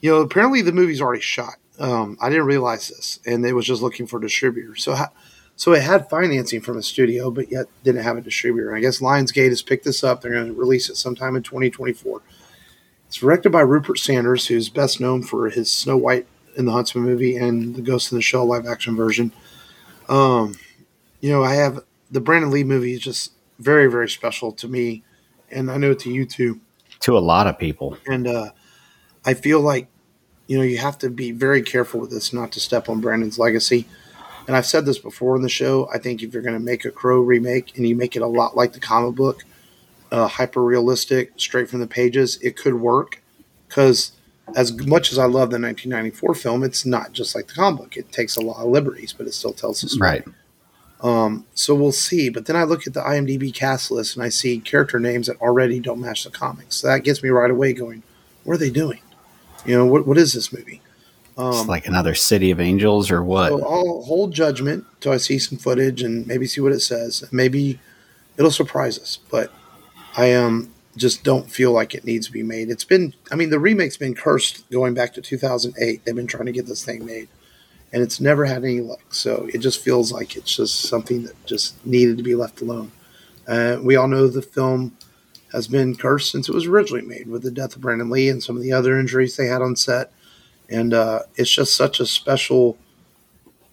you 0.00 0.10
know, 0.10 0.20
apparently 0.20 0.60
the 0.60 0.72
movie's 0.72 1.00
already 1.00 1.22
shot. 1.22 1.54
Um, 1.78 2.18
I 2.20 2.28
didn't 2.28 2.46
realize 2.46 2.88
this, 2.88 3.20
and 3.24 3.44
they 3.44 3.52
was 3.52 3.66
just 3.66 3.82
looking 3.82 4.06
for 4.06 4.18
a 4.18 4.20
distributor. 4.20 4.74
So, 4.74 4.96
ha- 4.96 5.12
so 5.54 5.72
it 5.72 5.82
had 5.82 6.10
financing 6.10 6.60
from 6.60 6.76
a 6.76 6.82
studio, 6.82 7.30
but 7.30 7.50
yet 7.52 7.66
didn't 7.84 8.02
have 8.02 8.16
a 8.16 8.20
distributor. 8.20 8.74
I 8.74 8.80
guess 8.80 8.98
Lionsgate 8.98 9.50
has 9.50 9.62
picked 9.62 9.84
this 9.84 10.02
up. 10.02 10.20
They're 10.20 10.32
going 10.32 10.46
to 10.46 10.52
release 10.52 10.90
it 10.90 10.96
sometime 10.96 11.36
in 11.36 11.42
2024. 11.44 12.20
It's 13.06 13.16
directed 13.16 13.50
by 13.50 13.60
Rupert 13.60 13.98
Sanders, 13.98 14.46
who's 14.46 14.68
best 14.68 15.00
known 15.00 15.22
for 15.22 15.50
his 15.50 15.70
Snow 15.70 15.96
White 15.96 16.26
and 16.56 16.66
the 16.66 16.72
Huntsman 16.72 17.04
movie 17.04 17.36
and 17.36 17.74
the 17.74 17.82
Ghost 17.82 18.10
in 18.10 18.18
the 18.18 18.22
Shell 18.22 18.46
live 18.46 18.66
action 18.66 18.96
version. 18.96 19.32
Um, 20.08 20.56
you 21.22 21.30
know, 21.30 21.42
I 21.42 21.54
have 21.54 21.80
the 22.10 22.20
Brandon 22.20 22.50
Lee 22.50 22.64
movie 22.64 22.92
is 22.92 23.00
just 23.00 23.32
very, 23.58 23.86
very 23.86 24.08
special 24.08 24.52
to 24.52 24.68
me, 24.68 25.02
and 25.50 25.70
I 25.70 25.78
know 25.78 25.94
to 25.94 26.12
you 26.12 26.26
too. 26.26 26.60
To 27.00 27.16
a 27.16 27.20
lot 27.20 27.46
of 27.46 27.58
people. 27.58 27.96
And 28.06 28.26
uh, 28.26 28.50
I 29.24 29.34
feel 29.34 29.60
like, 29.60 29.88
you 30.48 30.58
know, 30.58 30.64
you 30.64 30.78
have 30.78 30.98
to 30.98 31.08
be 31.08 31.30
very 31.30 31.62
careful 31.62 32.00
with 32.00 32.10
this 32.10 32.32
not 32.32 32.52
to 32.52 32.60
step 32.60 32.88
on 32.88 33.00
Brandon's 33.00 33.38
legacy. 33.38 33.86
And 34.46 34.56
I've 34.56 34.66
said 34.66 34.84
this 34.84 34.98
before 34.98 35.36
in 35.36 35.42
the 35.42 35.48
show. 35.48 35.88
I 35.94 35.98
think 35.98 36.22
if 36.22 36.34
you're 36.34 36.42
going 36.42 36.54
to 36.54 36.60
make 36.60 36.84
a 36.84 36.90
Crow 36.90 37.20
remake 37.20 37.76
and 37.76 37.86
you 37.86 37.94
make 37.94 38.16
it 38.16 38.22
a 38.22 38.26
lot 38.26 38.56
like 38.56 38.72
the 38.72 38.80
comic 38.80 39.14
book, 39.14 39.44
uh, 40.10 40.26
hyper 40.26 40.62
realistic, 40.62 41.32
straight 41.36 41.70
from 41.70 41.78
the 41.78 41.86
pages, 41.86 42.38
it 42.42 42.56
could 42.56 42.74
work. 42.74 43.22
Because 43.68 44.12
as 44.56 44.72
much 44.86 45.12
as 45.12 45.18
I 45.18 45.24
love 45.24 45.50
the 45.50 45.60
1994 45.60 46.34
film, 46.34 46.64
it's 46.64 46.84
not 46.84 47.12
just 47.12 47.36
like 47.36 47.46
the 47.46 47.54
comic 47.54 47.80
book. 47.80 47.96
It 47.96 48.10
takes 48.10 48.36
a 48.36 48.40
lot 48.40 48.60
of 48.60 48.68
liberties, 48.68 49.12
but 49.12 49.28
it 49.28 49.34
still 49.34 49.52
tells 49.52 49.80
the 49.80 49.88
story. 49.88 50.10
Right. 50.10 50.24
Um, 51.02 51.46
so 51.54 51.74
we'll 51.74 51.92
see. 51.92 52.28
But 52.28 52.46
then 52.46 52.56
I 52.56 52.64
look 52.64 52.86
at 52.86 52.94
the 52.94 53.00
IMDb 53.00 53.52
cast 53.52 53.90
list 53.90 54.16
and 54.16 54.24
I 54.24 54.28
see 54.28 54.60
character 54.60 55.00
names 55.00 55.26
that 55.26 55.40
already 55.40 55.80
don't 55.80 56.00
match 56.00 56.24
the 56.24 56.30
comics. 56.30 56.76
So 56.76 56.86
that 56.88 57.04
gets 57.04 57.22
me 57.22 57.30
right 57.30 57.50
away 57.50 57.72
going, 57.72 58.02
what 58.44 58.54
are 58.54 58.58
they 58.58 58.70
doing? 58.70 59.00
You 59.64 59.76
know, 59.76 59.86
what, 59.86 60.06
what 60.06 60.18
is 60.18 60.32
this 60.32 60.52
movie? 60.52 60.80
Um, 61.36 61.52
it's 61.52 61.68
like 61.68 61.86
another 61.86 62.14
City 62.14 62.50
of 62.50 62.60
Angels 62.60 63.10
or 63.10 63.22
what? 63.22 63.48
So 63.48 63.64
I'll 63.64 64.02
hold 64.02 64.32
judgment 64.32 64.84
till 65.00 65.12
I 65.12 65.16
see 65.16 65.38
some 65.38 65.58
footage 65.58 66.02
and 66.02 66.26
maybe 66.26 66.46
see 66.46 66.60
what 66.60 66.72
it 66.72 66.80
says. 66.80 67.24
Maybe 67.32 67.80
it'll 68.36 68.50
surprise 68.50 68.98
us, 68.98 69.18
but 69.30 69.50
I 70.16 70.34
um 70.34 70.72
just 70.96 71.24
don't 71.24 71.50
feel 71.50 71.72
like 71.72 71.94
it 71.94 72.04
needs 72.04 72.26
to 72.26 72.32
be 72.32 72.42
made. 72.42 72.68
It's 72.68 72.84
been, 72.84 73.14
I 73.30 73.34
mean, 73.34 73.48
the 73.48 73.58
remake's 73.58 73.96
been 73.96 74.14
cursed 74.14 74.68
going 74.70 74.92
back 74.94 75.14
to 75.14 75.22
2008. 75.22 76.04
They've 76.04 76.14
been 76.14 76.26
trying 76.26 76.46
to 76.46 76.52
get 76.52 76.66
this 76.66 76.84
thing 76.84 77.06
made, 77.06 77.28
and 77.92 78.02
it's 78.02 78.20
never 78.20 78.44
had 78.44 78.64
any 78.64 78.80
luck. 78.80 79.14
So 79.14 79.48
it 79.52 79.58
just 79.58 79.82
feels 79.82 80.12
like 80.12 80.36
it's 80.36 80.56
just 80.56 80.82
something 80.82 81.24
that 81.24 81.46
just 81.46 81.84
needed 81.86 82.16
to 82.16 82.22
be 82.22 82.34
left 82.34 82.62
alone. 82.62 82.92
Uh, 83.46 83.78
we 83.82 83.96
all 83.96 84.08
know 84.08 84.26
the 84.28 84.42
film 84.42 84.96
has 85.52 85.68
been 85.68 85.94
cursed 85.94 86.30
since 86.30 86.48
it 86.48 86.54
was 86.54 86.66
originally 86.66 87.02
made 87.02 87.28
with 87.28 87.42
the 87.42 87.50
death 87.50 87.76
of 87.76 87.82
Brandon 87.82 88.08
Lee 88.08 88.30
and 88.30 88.42
some 88.42 88.56
of 88.56 88.62
the 88.62 88.72
other 88.72 88.98
injuries 88.98 89.36
they 89.36 89.46
had 89.46 89.60
on 89.60 89.76
set. 89.76 90.12
And 90.70 90.94
uh, 90.94 91.20
it's 91.36 91.50
just 91.50 91.76
such 91.76 92.00
a 92.00 92.06
special 92.06 92.78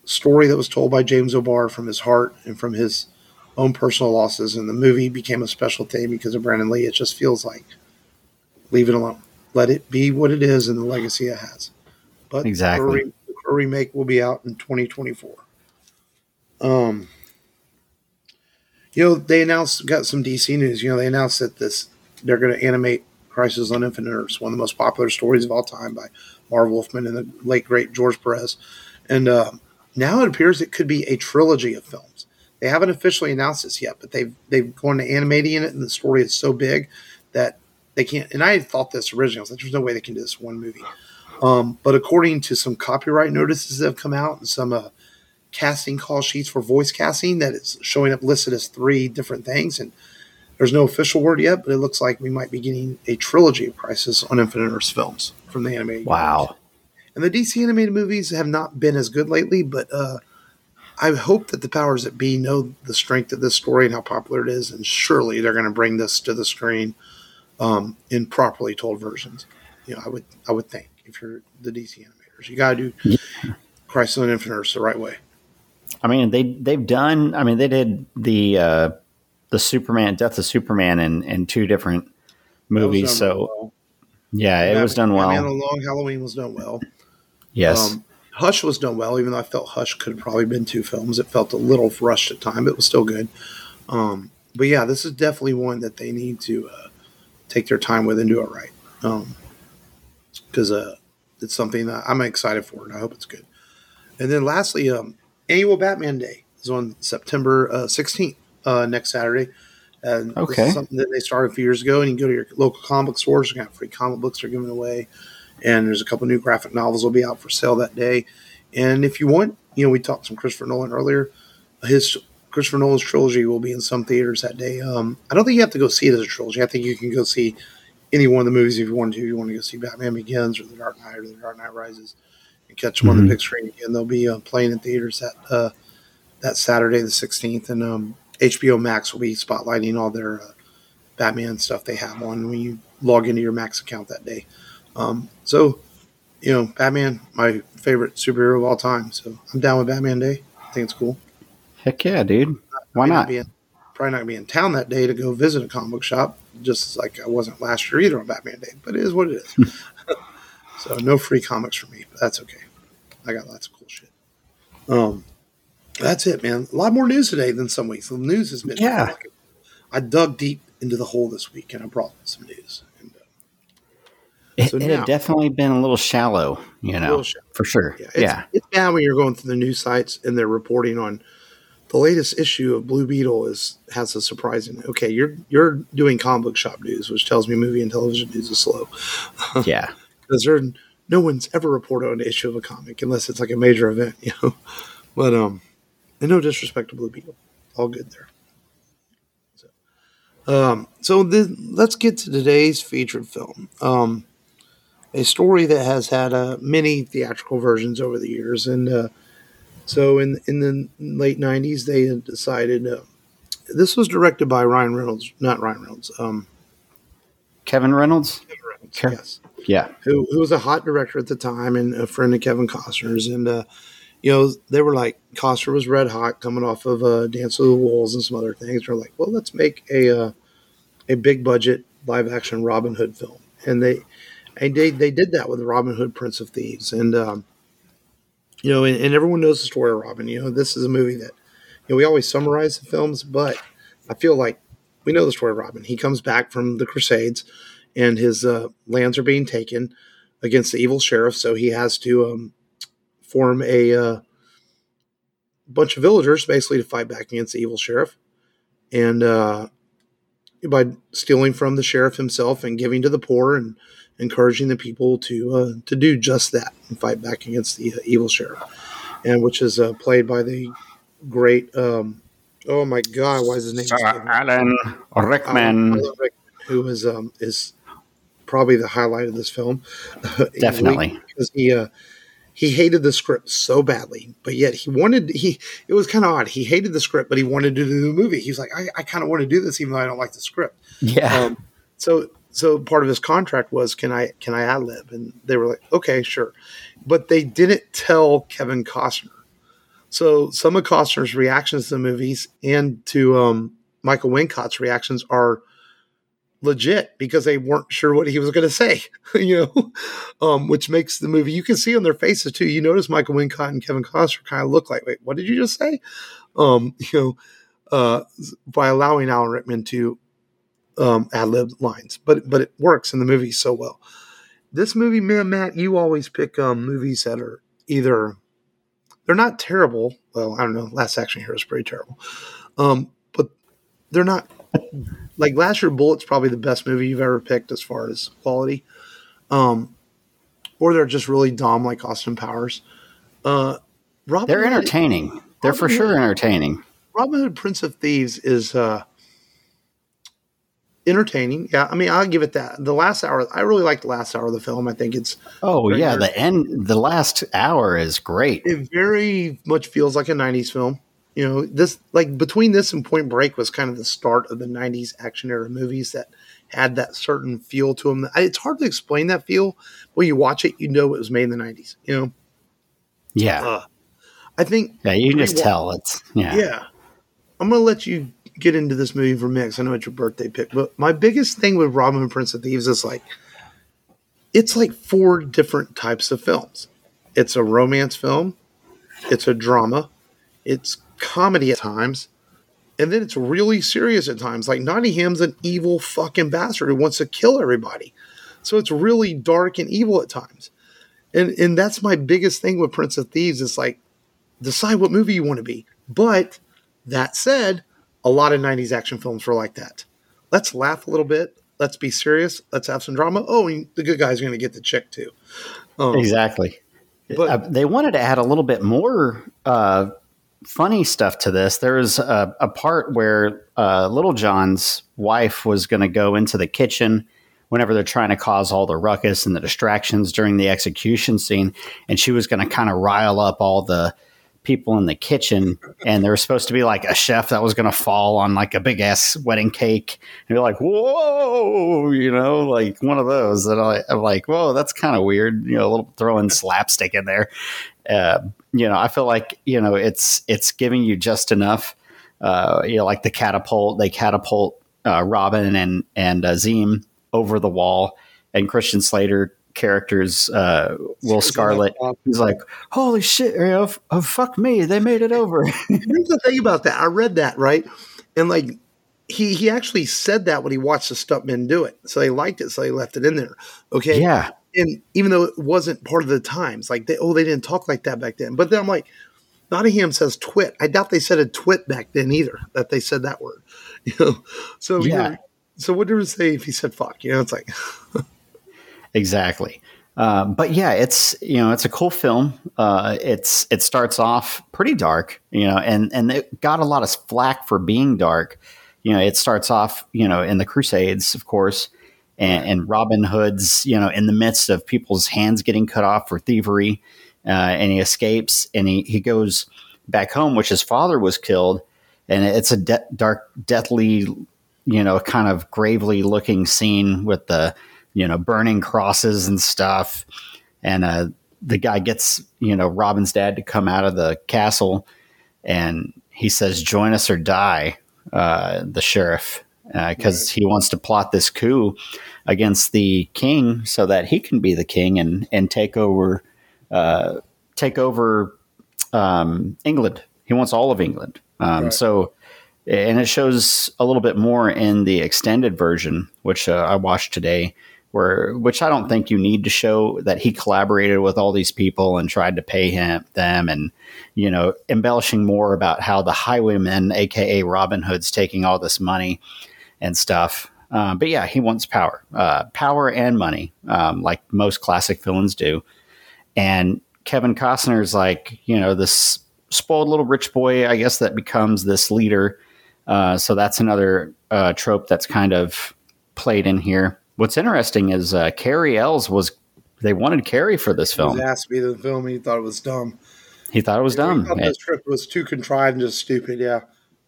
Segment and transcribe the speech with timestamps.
[0.03, 3.05] story that was told by James O'Barr from his heart and from his
[3.55, 4.57] own personal losses.
[4.57, 6.85] And the movie became a special thing because of Brandon Lee.
[6.85, 7.63] It just feels like
[8.71, 9.21] leave it alone.
[9.53, 11.71] Let it be what it is and the legacy it has.
[12.29, 13.13] But exactly.
[13.49, 15.35] The remake will be out in 2024.
[16.61, 17.07] Um,
[18.93, 20.83] you know, they announced got some DC news.
[20.83, 21.89] You know, they announced that this
[22.23, 25.51] they're going to animate Crisis on Infinite Earths, one of the most popular stories of
[25.51, 26.07] all time by
[26.51, 28.57] Marv Wolfman and the late great George Perez.
[29.07, 29.51] And uh,
[29.95, 32.25] now it appears it could be a trilogy of films.
[32.59, 35.89] They haven't officially announced this yet, but they've they've gone to animating it, and the
[35.89, 36.89] story is so big
[37.31, 37.57] that
[37.95, 38.31] they can't.
[38.31, 40.39] And I thought this originally, I was like, "There's no way they can do this
[40.39, 40.83] one movie."
[41.41, 44.89] Um, but according to some copyright notices that have come out and some uh,
[45.51, 49.79] casting call sheets for voice casting, that is showing up listed as three different things,
[49.79, 49.91] and
[50.57, 53.65] there's no official word yet, but it looks like we might be getting a trilogy
[53.65, 56.05] of Crisis on Infinite Earths films from the animated.
[56.05, 56.39] Wow.
[56.41, 56.55] Movies.
[57.15, 60.19] And the DC animated movies have not been as good lately, but uh,
[61.01, 64.01] I hope that the powers that be know the strength of this story and how
[64.01, 66.93] popular it is, and surely they're going to bring this to the screen
[67.59, 69.45] um, in properly told versions.
[69.85, 72.91] You know, I would I would think if you're the DC animators, you got to
[72.91, 72.93] do
[73.43, 73.53] yeah.
[73.87, 75.17] Crisis on Infinite Earths the right way.
[76.01, 77.35] I mean, they they've done.
[77.35, 78.89] I mean, they did the uh,
[79.49, 82.11] the Superman Death of Superman in in two different
[82.69, 83.15] movies.
[83.15, 83.73] So well.
[84.31, 85.29] yeah, it Batman, was done well.
[85.29, 86.81] Batman the Long Halloween was done well.
[87.53, 87.93] Yes.
[87.93, 90.81] Um, Hush was done well, even though I felt Hush could have probably been two
[90.81, 91.19] films.
[91.19, 93.27] It felt a little rushed at time, but it was still good.
[93.89, 96.87] Um, but yeah, this is definitely one that they need to uh,
[97.49, 98.71] take their time with and do it right.
[100.49, 100.95] Because uh,
[101.41, 103.45] it's something that I'm excited for, and I hope it's good.
[104.19, 105.15] And then lastly, um,
[105.47, 108.35] annual Batman Day is on September uh, 16th,
[108.65, 109.49] uh, next Saturday.
[110.01, 110.69] And okay.
[110.71, 112.81] something that they started a few years ago, and you can go to your local
[112.83, 113.51] comic stores.
[113.51, 115.07] You got free comic books they're giving away,
[115.63, 118.25] and there's a couple new graphic novels will be out for sale that day.
[118.73, 121.31] And if you want, you know, we talked some Christopher Nolan earlier.
[121.83, 122.17] His
[122.51, 124.79] Christopher Nolan's trilogy will be in some theaters that day.
[124.79, 126.61] Um, I don't think you have to go see it as a trilogy.
[126.61, 127.55] I think you can go see
[128.11, 129.25] any one of the movies if you wanted to.
[129.25, 131.73] You want to go see Batman Begins or The Dark Knight or The Dark Knight
[131.73, 132.15] Rises
[132.67, 133.19] and catch them mm-hmm.
[133.19, 133.93] on the big screen again.
[133.93, 135.69] They'll be uh, playing in theaters that uh,
[136.41, 140.51] that Saturday the 16th, and um, HBO Max will be spotlighting all their uh,
[141.17, 144.45] Batman stuff they have on when you log into your Max account that day.
[144.95, 145.79] Um, so,
[146.41, 149.11] you know, Batman, my favorite superhero of all time.
[149.11, 150.43] So I'm down with Batman Day.
[150.61, 151.17] I think it's cool.
[151.83, 152.57] Heck yeah, dude.
[152.93, 153.27] Why not?
[153.27, 153.51] Be in,
[153.99, 156.39] probably not gonna be in town that day to go visit a comic book shop,
[156.61, 158.71] just like I wasn't last year either on Batman Day.
[158.81, 159.55] But it is what it is.
[160.79, 162.61] so no free comics for me, but that's okay.
[163.27, 164.09] I got lots of cool shit.
[164.87, 165.25] Um,
[165.99, 166.69] that's it, man.
[166.71, 168.07] A lot more news today than some weeks.
[168.07, 169.15] The news has been yeah.
[169.91, 172.83] I dug deep into the hole this week, and I brought some news.
[173.01, 173.23] And, uh,
[174.55, 177.43] it, so it had definitely been a little shallow, you know, shallow.
[177.51, 177.97] for sure.
[177.99, 180.97] Yeah, it's, yeah, it's bad when you're going through the news sites and they're reporting
[180.97, 181.21] on
[181.89, 184.83] the latest issue of Blue Beetle is has a surprising.
[184.87, 188.49] Okay, you're you're doing comic book shop news, which tells me movie and television news
[188.49, 188.87] is slow.
[189.65, 190.61] yeah, because they're
[191.09, 193.89] no one's ever reported on an issue of a comic unless it's like a major
[193.89, 194.55] event, you know.
[195.15, 195.61] But um,
[196.21, 197.35] and no disrespect to Blue Beetle,
[197.75, 198.27] all good there.
[199.55, 199.67] So,
[200.47, 203.69] um, so the, let's get to today's featured film.
[203.81, 204.25] Um,
[205.13, 209.09] a story that has had uh, many theatrical versions over the years, and uh,
[209.89, 212.87] so in in the late '90s, they had decided.
[212.87, 213.01] Uh,
[213.75, 216.11] this was directed by Ryan Reynolds, not Ryan Reynolds.
[216.19, 216.47] Um,
[217.65, 218.39] Kevin Reynolds.
[218.39, 219.89] Kevin Reynolds, Ke- yes Yeah.
[220.03, 223.27] who, who was a hot director at the time and a friend of Kevin Costner's.
[223.27, 223.63] And, uh,
[224.23, 227.69] you know, they were like, Costner was red hot coming off of uh, Dance with
[227.69, 228.87] the Wolves and some other things.
[228.87, 230.31] They're like, well, let's make a uh,
[231.07, 233.39] a big budget live action Robin Hood film.
[233.67, 233.99] And they
[234.57, 236.91] and they, they did that with Robin Hood, Prince of Thieves.
[236.91, 237.45] And, um,
[238.61, 240.27] you know, and, and everyone knows the story of Robin.
[240.27, 241.31] You know, this is a movie that,
[241.87, 243.55] you know, we always summarize the films, but
[244.09, 244.59] I feel like
[245.05, 245.83] we know the story of Robin.
[245.83, 247.45] He comes back from the Crusades
[247.95, 249.93] and his uh, lands are being taken
[250.41, 251.35] against the evil sheriff.
[251.35, 252.53] So he has to um,
[253.21, 254.19] form a uh,
[255.67, 258.17] bunch of villagers basically to fight back against the evil sheriff.
[258.91, 259.69] And uh,
[260.67, 263.75] by stealing from the sheriff himself and giving to the poor and
[264.17, 267.97] encouraging the people to uh, to do just that and fight back against the uh,
[268.05, 268.61] evil sheriff,
[269.25, 270.71] and which is uh, played by the
[271.29, 271.73] great.
[271.75, 272.21] Um,
[272.67, 273.45] oh my God!
[273.45, 273.85] Why is his name?
[273.85, 273.97] Sir?
[274.03, 274.75] Alan
[275.15, 275.93] Rickman.
[275.93, 276.31] Alan Rickman,
[276.67, 277.73] who is um, is
[278.45, 279.83] probably the highlight of this film.
[280.59, 281.19] Definitely.
[281.27, 281.87] because he uh,
[282.59, 285.57] he hated the script so badly, but yet he wanted he.
[285.87, 286.49] It was kind of odd.
[286.49, 288.41] He hated the script, but he wanted to do the movie.
[288.41, 290.17] He was like, I, I kind of want to do this, even though I don't
[290.17, 290.77] like the script.
[290.99, 291.33] Yeah.
[291.33, 295.09] Um, so so part of his contract was can I can I ad lib?
[295.13, 296.51] And they were like, okay, sure,
[297.05, 299.29] but they didn't tell Kevin Costner.
[300.09, 303.71] So some of Costner's reactions to the movies and to um,
[304.03, 305.61] Michael Wincott's reactions are
[306.61, 309.03] legit because they weren't sure what he was going to say,
[309.35, 309.91] you know,
[310.41, 311.51] um, which makes the movie.
[311.51, 312.67] You can see on their faces too.
[312.67, 315.55] You notice Michael Wincott and Kevin Costner kind of look like, wait, what did you
[315.55, 316.01] just say?
[316.55, 317.37] Um, you know,
[317.91, 318.23] uh,
[318.67, 320.19] by allowing Alan Rickman to
[320.97, 323.99] um, ad lib lines, but but it works in the movie so well.
[324.71, 328.35] This movie, man, Matt, you always pick um, movies that are either
[329.25, 330.15] they're not terrible.
[330.35, 330.89] Well, I don't know.
[330.91, 332.19] Last Action Hero is pretty terrible,
[332.77, 333.49] um, but
[334.11, 334.47] they're not
[335.37, 335.89] like last year.
[335.91, 338.83] Bullet's probably the best movie you've ever picked as far as quality,
[339.51, 339.95] um,
[340.79, 342.81] or they're just really dumb like Austin Powers.
[343.43, 343.77] Uh,
[344.27, 345.41] Robin They're Hood- entertaining.
[345.61, 346.83] They're for sure entertaining.
[347.13, 349.03] Robin Hood Prince of Thieves is uh
[351.07, 351.69] entertaining.
[351.73, 352.83] Yeah, I mean, I'll give it that.
[352.83, 354.87] The last hour, I really like the last hour of the film.
[354.87, 358.61] I think it's Oh yeah, the end the last hour is great.
[358.65, 360.99] it very much feels like a '90s film.
[361.35, 364.59] You know, this like between this and Point Break was kind of the start of
[364.59, 366.29] the '90s action era movies that
[366.69, 368.27] had that certain feel to them.
[368.35, 369.77] It's hard to explain that feel.
[370.15, 371.95] When you watch it, you know it was made in the '90s.
[372.03, 372.31] You know,
[373.33, 373.61] Yeah.
[373.65, 373.85] uh,
[374.57, 376.55] I think Yeah, you can just Pretty tell it's yeah.
[376.55, 376.83] Yeah.
[377.61, 380.05] I'm going to let you get into this movie for me 'cause I know it's
[380.05, 380.71] your birthday pick.
[380.71, 383.21] But my biggest thing with Robin Prince of Thieves is like,
[384.53, 386.87] it's like four different types of films.
[387.35, 388.55] It's a romance film,
[389.29, 390.09] it's a drama,
[390.65, 392.29] it's comedy at times,
[392.97, 394.67] and then it's really serious at times.
[394.67, 398.13] Like Nottingham's an evil fucking bastard who wants to kill everybody.
[398.61, 400.71] So it's really dark and evil at times.
[401.33, 403.61] And and that's my biggest thing with Prince of Thieves.
[403.61, 403.99] It's like
[404.61, 405.85] decide what movie you want to be.
[406.07, 406.59] But
[407.05, 407.83] that said,
[408.23, 410.05] a lot of 90s action films were like that.
[410.51, 411.61] Let's laugh a little bit.
[411.79, 412.61] Let's be serious.
[412.71, 413.45] Let's have some drama.
[413.47, 415.31] Oh, and the good guy's are going to get the chick too.
[415.97, 416.79] Um, Exactly.
[417.29, 420.09] But- uh, they wanted to add a little bit more uh,
[420.65, 421.77] funny stuff to this.
[421.77, 426.57] There was a, a part where uh, Little John's wife was going to go into
[426.57, 427.27] the kitchen
[427.69, 431.73] whenever they're trying to cause all the ruckus and the distractions during the execution scene,
[432.07, 434.13] and she was going to kind of rile up all the
[434.63, 437.73] people in the kitchen and there was supposed to be like a chef that was
[437.73, 442.29] going to fall on like a big ass wedding cake and you're like whoa you
[442.29, 445.77] know like one of those and I, i'm like whoa that's kind of weird you
[445.77, 447.49] know a little throwing slapstick in there
[448.09, 448.39] uh,
[448.73, 451.95] you know i feel like you know it's it's giving you just enough
[452.41, 457.03] uh, you know like the catapult they catapult uh, robin and and uh, Zim
[457.33, 458.17] over the wall
[458.53, 461.93] and christian slater characters uh, Will Scarlett
[462.25, 462.57] he's like
[462.91, 466.59] holy shit you know, f- oh, fuck me they made it over Here's the thing
[466.59, 466.99] about that.
[466.99, 467.85] I read that, right?
[468.35, 468.71] And like,
[469.27, 471.99] he, he actually said that when he watched the stuntmen do it.
[472.05, 472.69] So they liked it.
[472.69, 473.55] So they left it in there.
[473.91, 474.19] Okay.
[474.21, 477.63] yeah and even though it wasn't part of the times, like they oh they didn't
[477.63, 478.55] talk like that back then.
[478.55, 479.07] But then I'm like,
[479.71, 480.75] Nottingham says twit.
[480.79, 482.59] I doubt they said a twit back then either.
[482.73, 483.63] That they said that word,
[484.03, 484.43] you know.
[484.79, 485.37] So Yeah.
[485.77, 487.23] So what did it say if he said fuck?
[487.23, 487.69] You know, it's like
[489.13, 489.81] exactly
[490.17, 492.53] Uh, but yeah, it's you know it's a cool film.
[492.77, 497.03] Uh, it's it starts off pretty dark, you know, and and it got a lot
[497.03, 498.59] of flack for being dark.
[499.03, 501.87] You know, it starts off you know in the Crusades, of course,
[502.39, 506.27] and, and Robin Hood's you know in the midst of people's hands getting cut off
[506.27, 507.01] for thievery,
[507.45, 509.67] uh, and he escapes and he he goes
[510.07, 511.81] back home, which his father was killed,
[512.27, 514.25] and it's a de- dark, deathly,
[514.85, 517.75] you know, kind of gravely looking scene with the
[518.13, 520.25] you know, burning crosses and stuff.
[520.83, 521.29] And uh,
[521.61, 525.07] the guy gets, you know, Robin's dad to come out of the castle
[525.63, 527.97] and he says, join us or die,
[528.31, 530.49] uh, the sheriff, because uh, right.
[530.49, 531.95] he wants to plot this coup
[532.45, 536.43] against the king so that he can be the king and, and take over,
[536.91, 537.39] uh,
[537.75, 538.57] take over
[539.13, 540.23] um, England.
[540.45, 541.39] He wants all of England.
[541.59, 541.93] Um, right.
[541.93, 542.33] So,
[542.87, 547.33] and it shows a little bit more in the extended version, which uh, I watched
[547.33, 547.75] today
[548.11, 551.71] where which I don't think you need to show that he collaborated with all these
[551.71, 553.91] people and tried to pay him them and
[554.35, 559.39] you know embellishing more about how the highwaymen aka Robin Hood's taking all this money
[560.01, 560.71] and stuff.
[560.91, 565.53] Uh, but yeah, he wants power, uh, power and money, um, like most classic villains
[565.53, 565.83] do.
[566.55, 571.85] And Kevin Costner's like you know this spoiled little rich boy, I guess that becomes
[571.85, 572.59] this leader.
[573.07, 575.95] Uh, so that's another uh, trope that's kind of
[576.35, 577.19] played in here.
[577.35, 579.51] What's interesting is uh, Cary Elwes was
[580.01, 581.37] they wanted Cary for this film.
[581.37, 582.25] He asked me to the film.
[582.27, 583.19] He thought it was dumb.
[583.71, 584.45] He thought it was dumb.
[584.45, 586.59] He this script was too contrived and just stupid.
[586.59, 586.81] Yeah.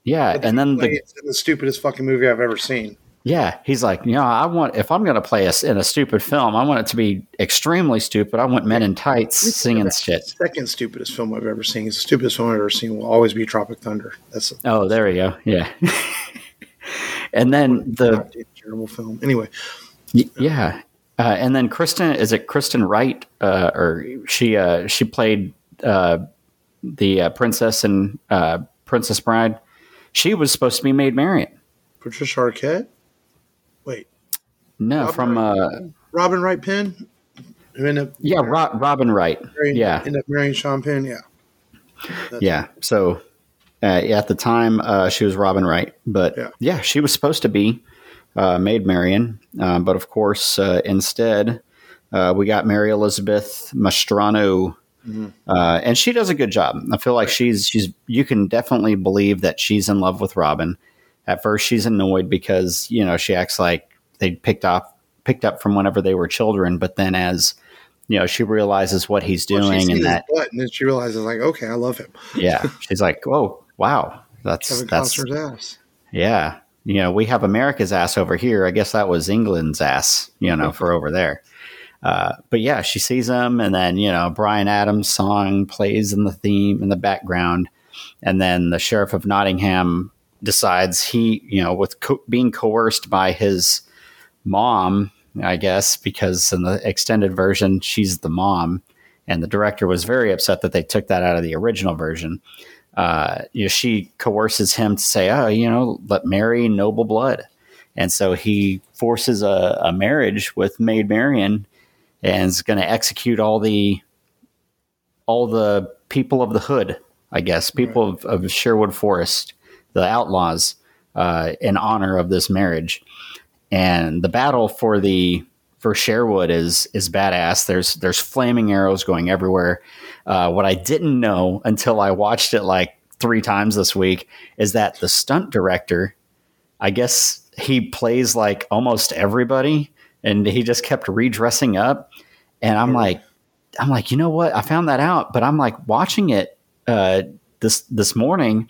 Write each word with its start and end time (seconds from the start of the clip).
Yeah, 0.03 0.39
and 0.41 0.57
then 0.57 0.77
the, 0.77 0.99
the 1.23 1.33
stupidest 1.33 1.79
fucking 1.79 2.05
movie 2.05 2.27
I've 2.27 2.39
ever 2.39 2.57
seen. 2.57 2.97
Yeah, 3.23 3.59
he's 3.63 3.83
like, 3.83 4.03
you 4.05 4.13
know, 4.13 4.23
I 4.23 4.47
want 4.47 4.75
if 4.75 4.91
I'm 4.91 5.03
going 5.03 5.15
to 5.15 5.21
play 5.21 5.45
a, 5.45 5.53
in 5.63 5.77
a 5.77 5.83
stupid 5.83 6.23
film, 6.23 6.55
I 6.55 6.63
want 6.63 6.79
it 6.79 6.87
to 6.87 6.95
be 6.95 7.25
extremely 7.39 7.99
stupid. 7.99 8.39
I 8.39 8.45
want 8.45 8.65
men 8.65 8.81
in 8.81 8.95
tights 8.95 9.37
singing 9.37 9.91
shit. 9.91 10.25
Second 10.25 10.67
stupidest 10.67 11.15
film 11.15 11.33
I've 11.33 11.45
ever 11.45 11.63
seen. 11.63 11.87
It's 11.87 11.97
the 11.97 12.01
stupidest 12.01 12.37
film 12.37 12.49
I've 12.49 12.55
ever 12.55 12.71
seen. 12.71 12.97
Will 12.97 13.05
always 13.05 13.33
be 13.33 13.45
Tropic 13.45 13.79
Thunder. 13.79 14.15
That's 14.31 14.53
oh, 14.65 14.87
there 14.87 15.07
you 15.07 15.15
go. 15.15 15.37
Yeah, 15.43 15.71
and 17.33 17.53
then 17.53 17.93
the 17.93 18.27
terrible 18.55 18.87
film. 18.87 19.19
Anyway, 19.21 19.49
yeah, 20.13 20.81
uh, 21.19 21.35
and 21.37 21.55
then 21.55 21.69
Kristen 21.69 22.15
is 22.15 22.33
it 22.33 22.47
Kristen 22.47 22.83
Wright 22.83 23.23
uh, 23.39 23.69
or 23.75 24.03
she 24.27 24.57
uh, 24.57 24.87
she 24.87 25.05
played 25.05 25.53
uh, 25.83 26.19
the 26.83 27.21
uh, 27.21 27.29
princess 27.29 27.83
and 27.83 28.17
uh, 28.31 28.59
Princess 28.85 29.19
Bride. 29.19 29.59
She 30.13 30.33
was 30.33 30.51
supposed 30.51 30.77
to 30.77 30.83
be 30.83 30.91
Maid 30.91 31.15
Marian. 31.15 31.47
Patricia 31.99 32.39
Arquette. 32.39 32.87
No, 34.81 35.01
Robin 35.01 35.13
from 35.13 35.37
Wright, 35.37 35.91
Robin 36.11 36.41
Wright 36.41 36.61
Penn. 36.61 37.07
Who 37.75 37.85
ended 37.85 38.09
up 38.09 38.13
yeah, 38.19 38.39
Ro- 38.39 38.71
Robin 38.73 39.11
Wright. 39.11 39.41
Marrying, 39.55 39.77
yeah, 39.77 40.03
ended 40.05 40.17
up 40.17 40.25
marrying 40.27 40.53
Sean 40.53 40.81
Penn. 40.81 41.05
Yeah, 41.05 41.21
That's 42.29 42.41
yeah. 42.41 42.67
So 42.81 43.21
at 43.81 44.27
the 44.27 44.35
time, 44.35 44.81
she 45.09 45.23
was 45.23 45.35
Robin 45.35 45.65
Wright, 45.65 45.93
but 46.05 46.37
yeah. 46.37 46.49
yeah, 46.59 46.81
she 46.81 46.99
was 46.99 47.13
supposed 47.13 47.41
to 47.43 47.49
be 47.49 47.81
uh, 48.35 48.57
Maid 48.59 48.85
Marian. 48.85 49.39
Uh, 49.59 49.79
but 49.79 49.95
of 49.95 50.09
course, 50.09 50.59
uh, 50.59 50.81
instead, 50.85 51.61
uh, 52.11 52.33
we 52.35 52.45
got 52.45 52.65
Mary 52.65 52.91
Elizabeth 52.91 53.71
Mastrantonio. 53.73 54.75
Mm-hmm. 55.07 55.27
Uh, 55.47 55.79
and 55.83 55.97
she 55.97 56.11
does 56.11 56.29
a 56.29 56.35
good 56.35 56.51
job. 56.51 56.77
I 56.91 56.97
feel 56.97 57.15
like 57.15 57.29
she's 57.29 57.67
she's 57.67 57.91
you 58.05 58.23
can 58.23 58.47
definitely 58.47 58.95
believe 58.95 59.41
that 59.41 59.59
she's 59.59 59.89
in 59.89 59.99
love 59.99 60.21
with 60.21 60.35
Robin. 60.35 60.77
At 61.27 61.41
first, 61.41 61.65
she's 61.65 61.85
annoyed 61.85 62.29
because 62.29 62.89
you 62.91 63.03
know 63.03 63.17
she 63.17 63.33
acts 63.33 63.57
like 63.59 63.89
they 64.21 64.31
picked 64.31 64.63
up 64.63 64.97
picked 65.25 65.43
up 65.43 65.61
from 65.61 65.75
whenever 65.75 66.01
they 66.01 66.15
were 66.15 66.27
children. 66.27 66.77
But 66.77 66.95
then, 66.95 67.15
as 67.15 67.55
you 68.07 68.19
know, 68.19 68.25
she 68.25 68.43
realizes 68.43 69.09
what 69.09 69.23
he's 69.23 69.45
doing 69.45 69.63
well, 69.63 69.91
and 69.91 70.05
that, 70.05 70.25
butt, 70.33 70.49
and 70.51 70.61
then 70.61 70.69
she 70.69 70.85
realizes 70.85 71.23
like, 71.23 71.39
okay, 71.39 71.67
I 71.67 71.73
love 71.73 71.97
him. 71.97 72.11
yeah, 72.35 72.63
she's 72.79 73.01
like, 73.01 73.25
oh 73.27 73.63
wow, 73.77 74.21
that's 74.43 74.69
Kevin 74.69 74.87
that's 74.87 75.17
Costner's 75.17 75.35
ass. 75.35 75.77
Yeah, 76.11 76.59
you 76.85 76.95
know, 76.95 77.11
we 77.11 77.25
have 77.25 77.43
America's 77.43 77.91
ass 77.91 78.17
over 78.17 78.35
here. 78.35 78.65
I 78.65 78.71
guess 78.71 78.93
that 78.93 79.09
was 79.09 79.27
England's 79.27 79.81
ass, 79.81 80.31
you 80.39 80.55
know, 80.55 80.71
for 80.71 80.91
over 80.91 81.11
there. 81.11 81.41
Uh, 82.03 82.33
but 82.49 82.59
yeah, 82.59 82.81
she 82.81 82.99
sees 82.99 83.29
him, 83.29 83.59
and 83.59 83.73
then 83.73 83.97
you 83.97 84.11
know 84.11 84.29
Bryan 84.29 84.67
Adams' 84.67 85.09
song 85.09 85.65
plays 85.65 86.13
in 86.13 86.23
the 86.23 86.31
theme 86.31 86.81
in 86.81 86.89
the 86.89 86.95
background, 86.95 87.69
and 88.23 88.41
then 88.41 88.69
the 88.69 88.79
sheriff 88.79 89.13
of 89.13 89.25
Nottingham 89.25 90.11
decides 90.43 91.03
he, 91.03 91.43
you 91.45 91.63
know, 91.63 91.73
with 91.73 91.99
co- 91.99 92.23
being 92.27 92.51
coerced 92.51 93.09
by 93.09 93.31
his 93.31 93.81
mom, 94.43 95.11
I 95.41 95.57
guess, 95.57 95.97
because 95.97 96.51
in 96.51 96.63
the 96.63 96.81
extended 96.87 97.35
version 97.35 97.79
she's 97.79 98.19
the 98.19 98.29
mom, 98.29 98.81
and 99.27 99.41
the 99.41 99.47
director 99.47 99.87
was 99.87 100.03
very 100.03 100.31
upset 100.31 100.61
that 100.61 100.73
they 100.73 100.83
took 100.83 101.07
that 101.07 101.23
out 101.23 101.37
of 101.37 101.43
the 101.43 101.55
original 101.55 101.95
version 101.95 102.41
uh, 102.97 103.43
you 103.53 103.65
know, 103.65 103.69
she 103.69 104.11
coerces 104.17 104.73
him 104.73 104.95
to 104.95 105.01
say, 105.01 105.29
"Oh, 105.29 105.47
you 105.47 105.69
know, 105.69 105.99
let 106.07 106.25
marry 106.25 106.67
noble 106.67 107.05
blood," 107.05 107.43
and 107.95 108.11
so 108.11 108.33
he 108.33 108.81
forces 108.93 109.41
a, 109.41 109.79
a 109.81 109.93
marriage 109.93 110.55
with 110.55 110.79
Maid 110.79 111.07
Marian, 111.07 111.65
and 112.21 112.49
is 112.49 112.61
going 112.61 112.79
to 112.79 112.89
execute 112.89 113.39
all 113.39 113.59
the 113.59 114.01
all 115.25 115.47
the 115.47 115.89
people 116.09 116.41
of 116.41 116.51
the 116.51 116.59
hood, 116.59 116.97
I 117.31 117.39
guess, 117.39 117.71
people 117.71 118.13
right. 118.13 118.25
of, 118.25 118.43
of, 118.43 118.51
Sherwood 118.51 118.93
Forest, 118.93 119.53
the 119.93 120.03
outlaws, 120.03 120.75
uh, 121.15 121.53
in 121.61 121.77
honor 121.77 122.17
of 122.17 122.29
this 122.29 122.49
marriage. 122.49 123.01
And 123.71 124.23
the 124.23 124.29
battle 124.29 124.67
for 124.67 124.99
the 124.99 125.45
for 125.79 125.95
Sherwood 125.95 126.51
is 126.51 126.87
is 126.93 127.09
badass. 127.09 127.65
There's 127.65 127.95
there's 127.95 128.19
flaming 128.19 128.71
arrows 128.71 129.03
going 129.03 129.29
everywhere. 129.29 129.81
Uh, 130.25 130.51
what 130.51 130.65
I 130.65 130.75
didn't 130.75 131.19
know 131.19 131.61
until 131.65 131.99
I 131.99 132.11
watched 132.11 132.53
it 132.53 132.63
like 132.63 132.95
three 133.19 133.41
times 133.41 133.75
this 133.75 133.95
week 133.95 134.27
is 134.57 134.73
that 134.73 134.99
the 134.99 135.09
stunt 135.09 135.49
director, 135.49 136.15
I 136.79 136.91
guess 136.91 137.49
he 137.57 137.81
plays 137.81 138.35
like 138.35 138.67
almost 138.69 139.11
everybody, 139.13 139.91
and 140.23 140.45
he 140.45 140.63
just 140.63 140.83
kept 140.83 141.07
redressing 141.07 141.77
up. 141.77 142.11
And 142.61 142.77
I'm 142.77 142.93
like, 142.93 143.21
I'm 143.79 143.89
like, 143.89 144.11
you 144.11 144.17
know 144.17 144.29
what? 144.29 144.55
I 144.55 144.61
found 144.61 144.87
that 144.87 144.99
out, 144.99 145.33
but 145.33 145.43
I'm 145.43 145.57
like 145.57 145.87
watching 145.87 146.29
it 146.29 146.57
uh, 146.87 147.23
this 147.59 147.81
this 147.83 148.15
morning, 148.15 148.67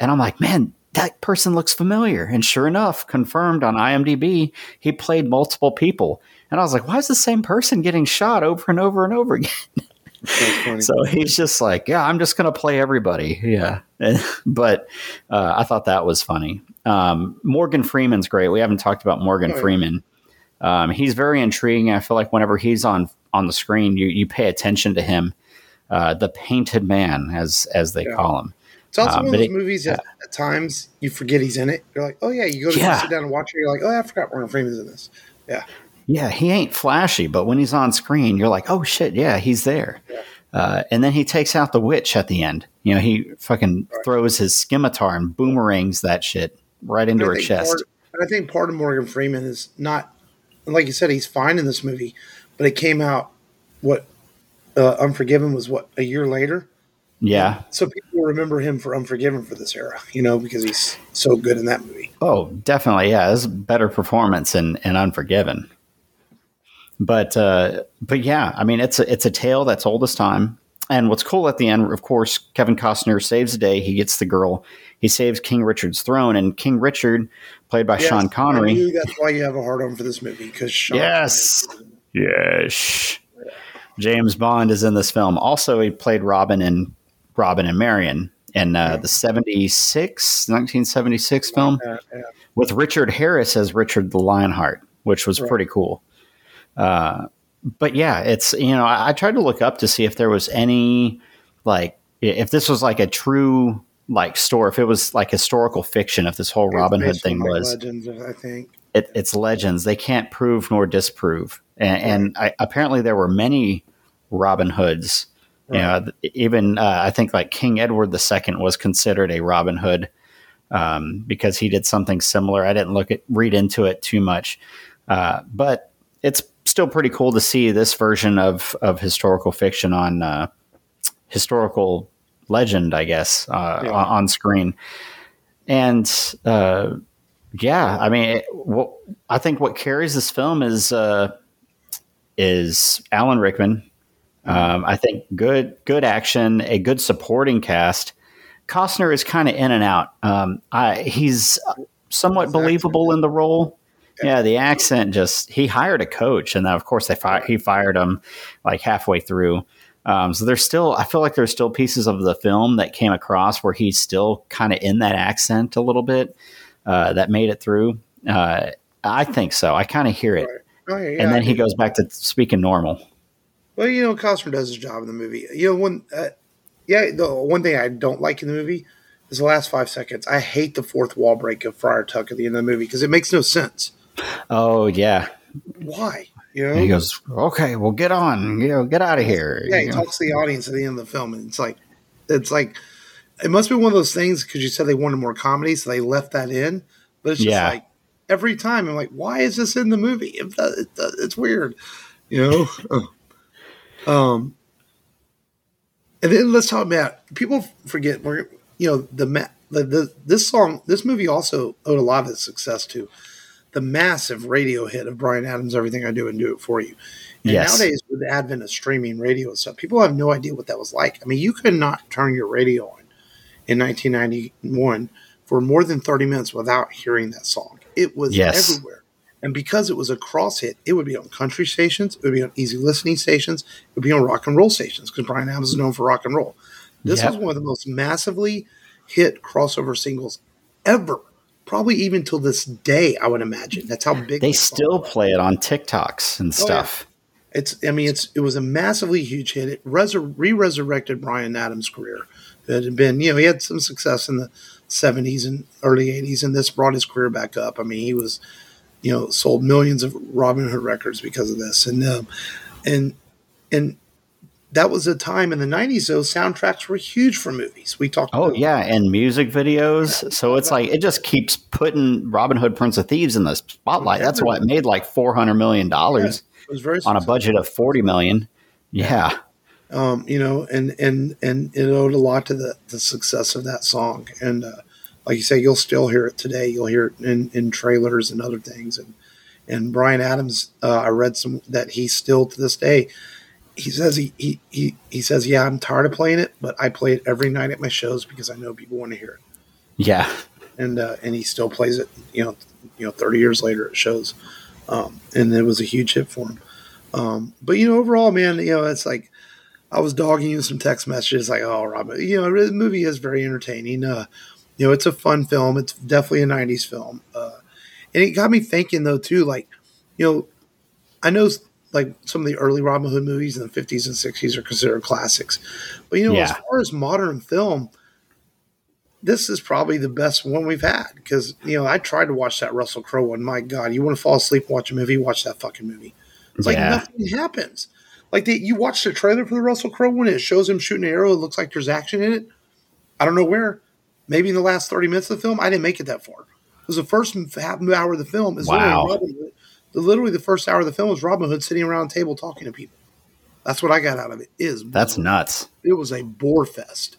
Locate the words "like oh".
32.04-32.28, 33.72-33.98, 38.48-38.82, 311.48-311.84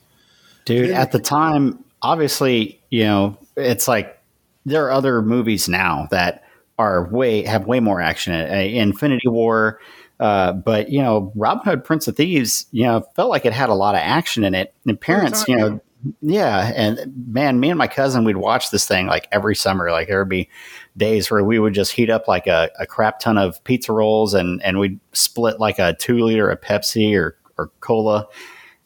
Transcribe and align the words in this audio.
Dude, 0.66 0.90
Yeah. 0.90 1.00
at 1.02 1.12
the 1.12 1.20
time, 1.20 1.84
obviously, 2.02 2.82
you 2.90 3.04
know, 3.04 3.38
it's 3.56 3.88
like 3.88 4.20
there 4.66 4.86
are 4.88 4.92
other 4.92 5.22
movies 5.22 5.70
now 5.70 6.08
that 6.12 6.44
are 6.80 7.08
way 7.10 7.44
have 7.44 7.68
way 7.68 7.80
more 7.80 8.02
action. 8.02 8.34
Uh, 8.34 8.56
Infinity 8.56 9.28
War, 9.30 9.80
uh, 10.20 10.54
but 10.54 10.90
you 10.90 11.02
know, 11.02 11.32
Robin 11.36 11.64
Hood, 11.64 11.84
Prince 11.84 12.08
of 12.08 12.16
Thieves, 12.18 12.66
you 12.72 12.84
know, 12.86 13.02
felt 13.16 13.30
like 13.30 13.46
it 13.46 13.54
had 13.54 13.70
a 13.70 13.74
lot 13.76 13.94
of 13.96 14.02
action 14.04 14.44
in 14.44 14.56
it. 14.56 14.74
And 14.88 15.00
parents, 15.00 15.48
you 15.48 15.56
know, 15.56 15.80
yeah, 16.22 16.72
and 16.76 17.14
man, 17.28 17.60
me 17.60 17.70
and 17.70 17.78
my 17.78 17.88
cousin, 17.88 18.24
we'd 18.24 18.38
watch 18.38 18.72
this 18.72 18.88
thing 18.88 19.08
like 19.08 19.28
every 19.32 19.56
summer. 19.56 19.92
Like 19.92 20.08
there 20.08 20.20
would 20.20 20.30
be 20.30 20.50
days 20.98 21.30
where 21.32 21.44
we 21.44 21.60
would 21.60 21.74
just 21.74 21.92
heat 21.92 22.10
up 22.10 22.28
like 22.28 22.48
a, 22.48 22.70
a 22.80 22.86
crap 22.86 23.20
ton 23.20 23.38
of 23.38 23.64
pizza 23.64 23.94
rolls, 23.94 24.34
and 24.34 24.62
and 24.64 24.80
we'd 24.80 25.00
split 25.14 25.60
like 25.60 25.80
a 25.80 25.94
two 25.94 26.24
liter 26.24 26.50
of 26.50 26.62
Pepsi 26.62 27.18
or 27.18 27.38
or 27.58 27.72
cola 27.80 28.28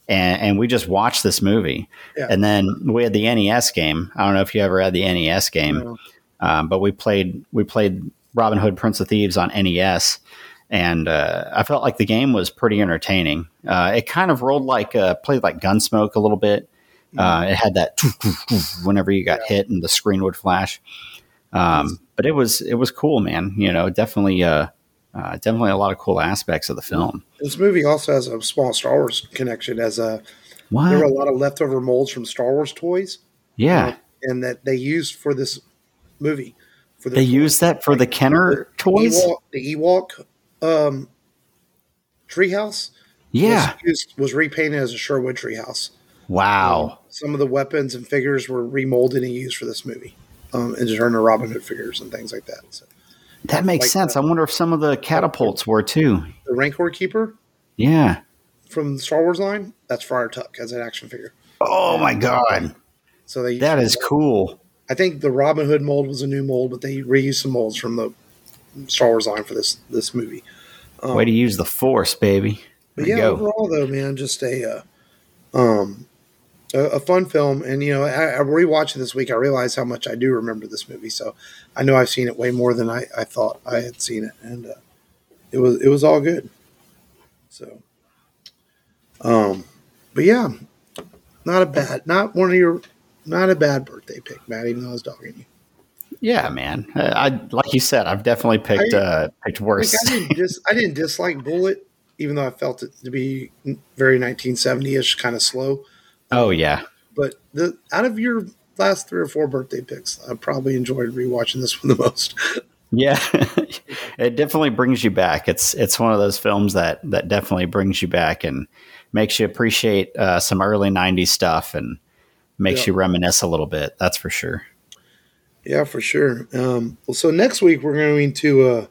and, 0.08 0.42
and 0.42 0.60
we 0.60 0.68
just 0.68 0.88
watched 0.88 1.24
this 1.24 1.42
movie. 1.42 1.90
Yeah. 2.16 2.28
And 2.30 2.44
then 2.44 2.82
we 2.86 3.04
had 3.04 3.14
the 3.14 3.24
NES 3.24 3.72
game. 3.72 4.12
I 4.16 4.26
don't 4.26 4.34
know 4.34 4.42
if 4.42 4.56
you 4.56 4.62
ever 4.62 4.80
had 4.82 4.94
the 4.94 5.02
NES 5.02 5.50
game, 5.50 5.98
um, 6.40 6.70
but 6.70 6.80
we 6.80 6.92
played 6.92 7.44
we 7.52 7.64
played 7.64 8.02
Robin 8.34 8.58
Hood, 8.58 8.78
Prince 8.78 9.00
of 9.00 9.08
Thieves 9.08 9.38
on 9.38 9.50
NES, 9.50 10.20
and 10.70 11.08
uh, 11.08 11.50
I 11.54 11.64
felt 11.64 11.84
like 11.84 11.98
the 11.98 12.06
game 12.06 12.34
was 12.34 12.50
pretty 12.50 12.82
entertaining. 12.82 13.48
Uh, 13.68 13.94
it 13.96 14.08
kind 14.08 14.32
of 14.32 14.42
rolled 14.42 14.66
like 14.66 14.96
uh, 14.96 15.16
played 15.16 15.44
like 15.44 15.60
Gunsmoke 15.60 16.16
a 16.16 16.20
little 16.20 16.38
bit. 16.38 16.70
Uh, 17.18 17.46
it 17.48 17.56
had 17.56 17.74
that 17.76 18.00
whenever 18.84 19.12
you 19.12 19.24
got 19.24 19.44
hit 19.44 19.70
and 19.70 19.84
the 19.84 19.90
screen 19.90 20.24
would 20.24 20.36
flash. 20.36 20.82
Um, 21.54 22.00
but 22.16 22.26
it 22.26 22.32
was 22.32 22.62
it 22.62 22.76
was 22.76 22.92
cool, 22.92 23.20
man. 23.20 23.54
You 23.58 23.72
know, 23.72 23.90
definitely 23.90 24.44
uh, 24.44 24.68
uh, 25.14 25.34
definitely 25.38 25.72
a 25.72 25.78
lot 25.78 25.92
of 25.92 25.98
cool 25.98 26.20
aspects 26.20 26.70
of 26.70 26.76
the 26.76 26.82
film. 26.82 27.24
This 27.40 27.58
movie 27.58 27.86
also 27.86 28.14
has 28.14 28.28
a 28.28 28.42
small 28.42 28.74
Star 28.74 28.94
Wars 28.94 29.28
connection. 29.34 29.80
As 29.80 30.00
a 30.00 30.22
What? 30.70 30.90
there 30.90 31.00
were 31.00 31.06
a 31.06 31.14
lot 31.14 31.28
of 31.28 31.38
leftover 31.38 31.80
molds 31.80 32.12
from 32.12 32.26
Star 32.26 32.52
Wars 32.52 32.74
toys, 32.74 33.20
yeah. 33.56 33.96
and 34.24 34.44
that 34.44 34.66
they 34.66 34.76
used 34.76 35.16
for 35.16 35.34
this 35.34 35.60
movie. 36.20 36.56
For 37.00 37.10
the 37.10 37.16
They 37.18 37.24
used 37.24 37.62
that 37.62 37.84
for 37.84 37.96
the 37.96 38.08
Kenner 38.08 38.68
toys? 38.78 39.24
Ewok, 39.24 39.38
the 39.52 39.76
Ewok 39.76 40.26
um, 40.62 41.10
treehouse. 42.28 42.92
Yeah. 43.32 43.74
was, 43.74 43.84
used, 43.84 44.14
was 44.18 44.34
repainted 44.34 44.80
as 44.80 44.94
a 44.94 44.98
Sherwood 44.98 45.36
treehouse. 45.36 45.92
Wow. 46.28 47.00
Some 47.10 47.34
of 47.34 47.40
the 47.40 47.48
weapons 47.48 47.96
and 47.96 48.08
figures 48.08 48.48
were 48.50 48.68
remolded 48.68 49.24
and 49.24 49.34
used 49.34 49.58
for 49.58 49.66
this 49.66 49.86
movie, 49.86 50.16
um, 50.54 50.76
and 50.76 50.88
turned 50.88 51.08
into 51.16 51.20
Robin 51.20 51.52
Hood 51.52 51.64
figures 51.64 52.02
and 52.02 52.12
things 52.12 52.32
like 52.34 52.46
that. 52.46 52.62
So 52.70 52.86
That 53.46 53.66
makes 53.66 53.84
like 53.86 53.92
sense. 53.92 54.14
that. 54.14 54.24
I 54.24 54.26
wonder 54.26 54.44
if 54.44 54.52
some 54.52 54.74
of 54.74 54.80
the 54.82 54.98
catapults 54.98 55.66
were 55.66 55.82
too. 55.84 56.24
the 56.46 56.54
Rancor 56.54 56.90
Keeper 56.90 57.36
Yeah. 57.78 58.22
from 58.70 58.96
the 58.98 59.02
Star 59.02 59.22
Wars 59.24 59.40
line, 59.40 59.74
that's 59.88 60.04
Friar 60.04 60.28
Tuck 60.28 60.58
as 60.60 60.72
an 60.72 60.82
action 60.82 61.08
figure. 61.10 61.34
Oh 61.62 61.98
my 61.98 62.14
god. 62.14 62.76
So 63.26 63.42
they 63.44 63.58
That 63.58 63.80
is 63.80 63.96
cool. 63.96 64.62
I 64.90 64.94
think 64.94 65.20
the 65.22 65.32
Robin 65.32 65.66
Hood 65.66 65.82
mold 65.82 66.08
was 66.08 66.22
a 66.22 66.28
new 66.28 66.44
mold, 66.44 66.72
but 66.72 66.82
they 66.82 66.98
reused 66.98 67.42
some 67.42 67.52
molds 67.52 67.76
from 67.78 67.96
the 67.98 68.14
Star 68.88 69.10
Wars 69.10 69.28
line 69.28 69.44
for 69.44 69.54
this 69.54 69.78
this 69.90 70.14
movie. 70.14 70.44
Way 71.04 71.26
to 71.26 71.32
use 71.32 71.58
the 71.58 71.66
force, 71.66 72.16
baby. 72.16 72.62
But 72.96 73.06
There 73.06 73.16
you 73.18 73.22
yeah, 73.24 73.30
overall 73.30 73.68
though, 73.70 73.88
man, 73.88 74.16
just 74.16 74.42
a 74.44 74.84
uh, 75.54 75.58
um 75.58 76.06
a, 76.74 76.80
a 76.80 77.00
fun 77.00 77.26
film. 77.26 77.62
And 77.64 77.84
you 77.84 77.94
know, 77.94 78.04
I, 78.04 78.36
I 78.36 78.40
rewatched 78.40 78.96
it 78.96 79.00
this 79.00 79.16
week. 79.16 79.32
I 79.32 79.36
realized 79.36 79.76
how 79.76 79.86
much 79.86 80.08
I 80.08 80.16
do 80.16 80.32
remember 80.34 80.68
this 80.68 80.88
movie. 80.90 81.10
So 81.10 81.36
I 81.76 81.84
know 81.84 81.96
I've 81.96 82.10
seen 82.10 82.28
it 82.28 82.38
way 82.38 82.52
more 82.52 82.74
than 82.74 82.90
I, 82.90 83.06
I 83.18 83.24
thought 83.24 83.60
I 83.66 83.78
had 83.82 84.02
seen 84.02 84.24
it, 84.24 84.32
and 84.42 84.66
uh, 84.68 84.74
it 85.52 85.60
was 85.60 85.82
it 85.82 85.90
was 85.90 86.04
all 86.04 86.22
good. 86.22 86.50
So, 87.50 87.82
um, 89.22 89.64
but 90.14 90.24
yeah, 90.26 90.50
not 91.46 91.62
a 91.62 91.66
bad, 91.66 92.06
not 92.06 92.36
one 92.36 92.50
of 92.50 92.56
your, 92.56 92.82
not 93.26 93.50
a 93.50 93.56
bad 93.56 93.86
birthday 93.86 94.20
pick, 94.20 94.48
Matt. 94.48 94.68
Even 94.68 94.84
though 94.84 94.90
I 94.90 94.94
was 94.94 95.02
dogging 95.02 95.34
you. 95.38 95.46
Yeah, 96.20 96.50
man. 96.50 96.88
Uh, 96.96 97.14
I 97.16 97.30
like 97.52 97.74
you 97.74 97.80
said, 97.80 98.08
I've 98.08 98.24
definitely 98.24 98.58
picked 98.60 98.94
I- 98.94 98.98
uh 98.98 99.28
picked 99.46 99.62
Like, 99.62 99.68
worse. 99.68 99.96
I 100.08 100.10
didn't 100.10 100.36
dis- 100.36 100.60
I 100.70 100.74
didn't 100.74 100.96
dislike 100.96 101.44
Bullet, 101.44 101.88
even 102.18 102.36
though 102.36 102.48
I 102.48 102.52
felt 102.52 102.84
it 102.84 102.92
to 103.04 103.12
be 103.12 103.52
very 103.96 104.20
1970ish, 104.20 105.18
kind 105.18 105.36
of 105.36 105.42
slow. 105.42 105.84
Oh 106.32 106.50
yeah. 106.50 106.84
But 107.16 107.36
the 107.54 107.78
out 107.92 108.06
of 108.06 108.20
your 108.20 108.46
last 108.78 109.10
three 109.10 109.20
or 109.22 109.28
four 109.28 109.48
birthday 109.48 109.82
picks, 109.82 110.20
I 110.30 110.36
probably 110.36 110.76
enjoyed 110.76 111.14
rewatching 111.16 111.62
this 111.62 111.82
one 111.84 111.90
the 111.96 112.04
most. 112.04 112.36
Yeah. 112.92 113.20
it 114.18 114.36
definitely 114.36 114.70
brings 114.70 115.04
you 115.04 115.12
back. 115.12 115.48
It's 115.50 115.74
it's 115.74 116.00
one 116.00 116.14
of 116.14 116.20
those 116.20 116.38
films 116.38 116.74
that 116.74 117.00
that 117.10 117.28
definitely 117.28 117.66
brings 117.66 118.02
you 118.02 118.08
back 118.08 118.44
and 118.44 118.68
makes 119.14 119.40
you 119.40 119.46
appreciate 119.46 120.16
uh, 120.18 120.40
some 120.40 120.62
early 120.62 120.90
90s 120.90 121.28
stuff 121.30 121.74
and 121.76 121.98
makes 122.60 122.82
Yeah. 122.82 122.92
you 122.92 122.94
reminisce 122.94 123.42
a 123.42 123.48
little 123.48 123.66
bit. 123.66 123.96
That's 124.00 124.18
for 124.18 124.30
sure. 124.30 124.66
yeah, 125.66 125.84
for 125.86 126.00
sure. 126.02 126.48
Um, 126.54 126.98
well, 127.08 127.16
so 127.16 127.30
next 127.32 127.62
week 127.62 127.82
we're 127.84 127.96
going 127.98 128.32
to 128.34 128.68
uh, 128.70 128.86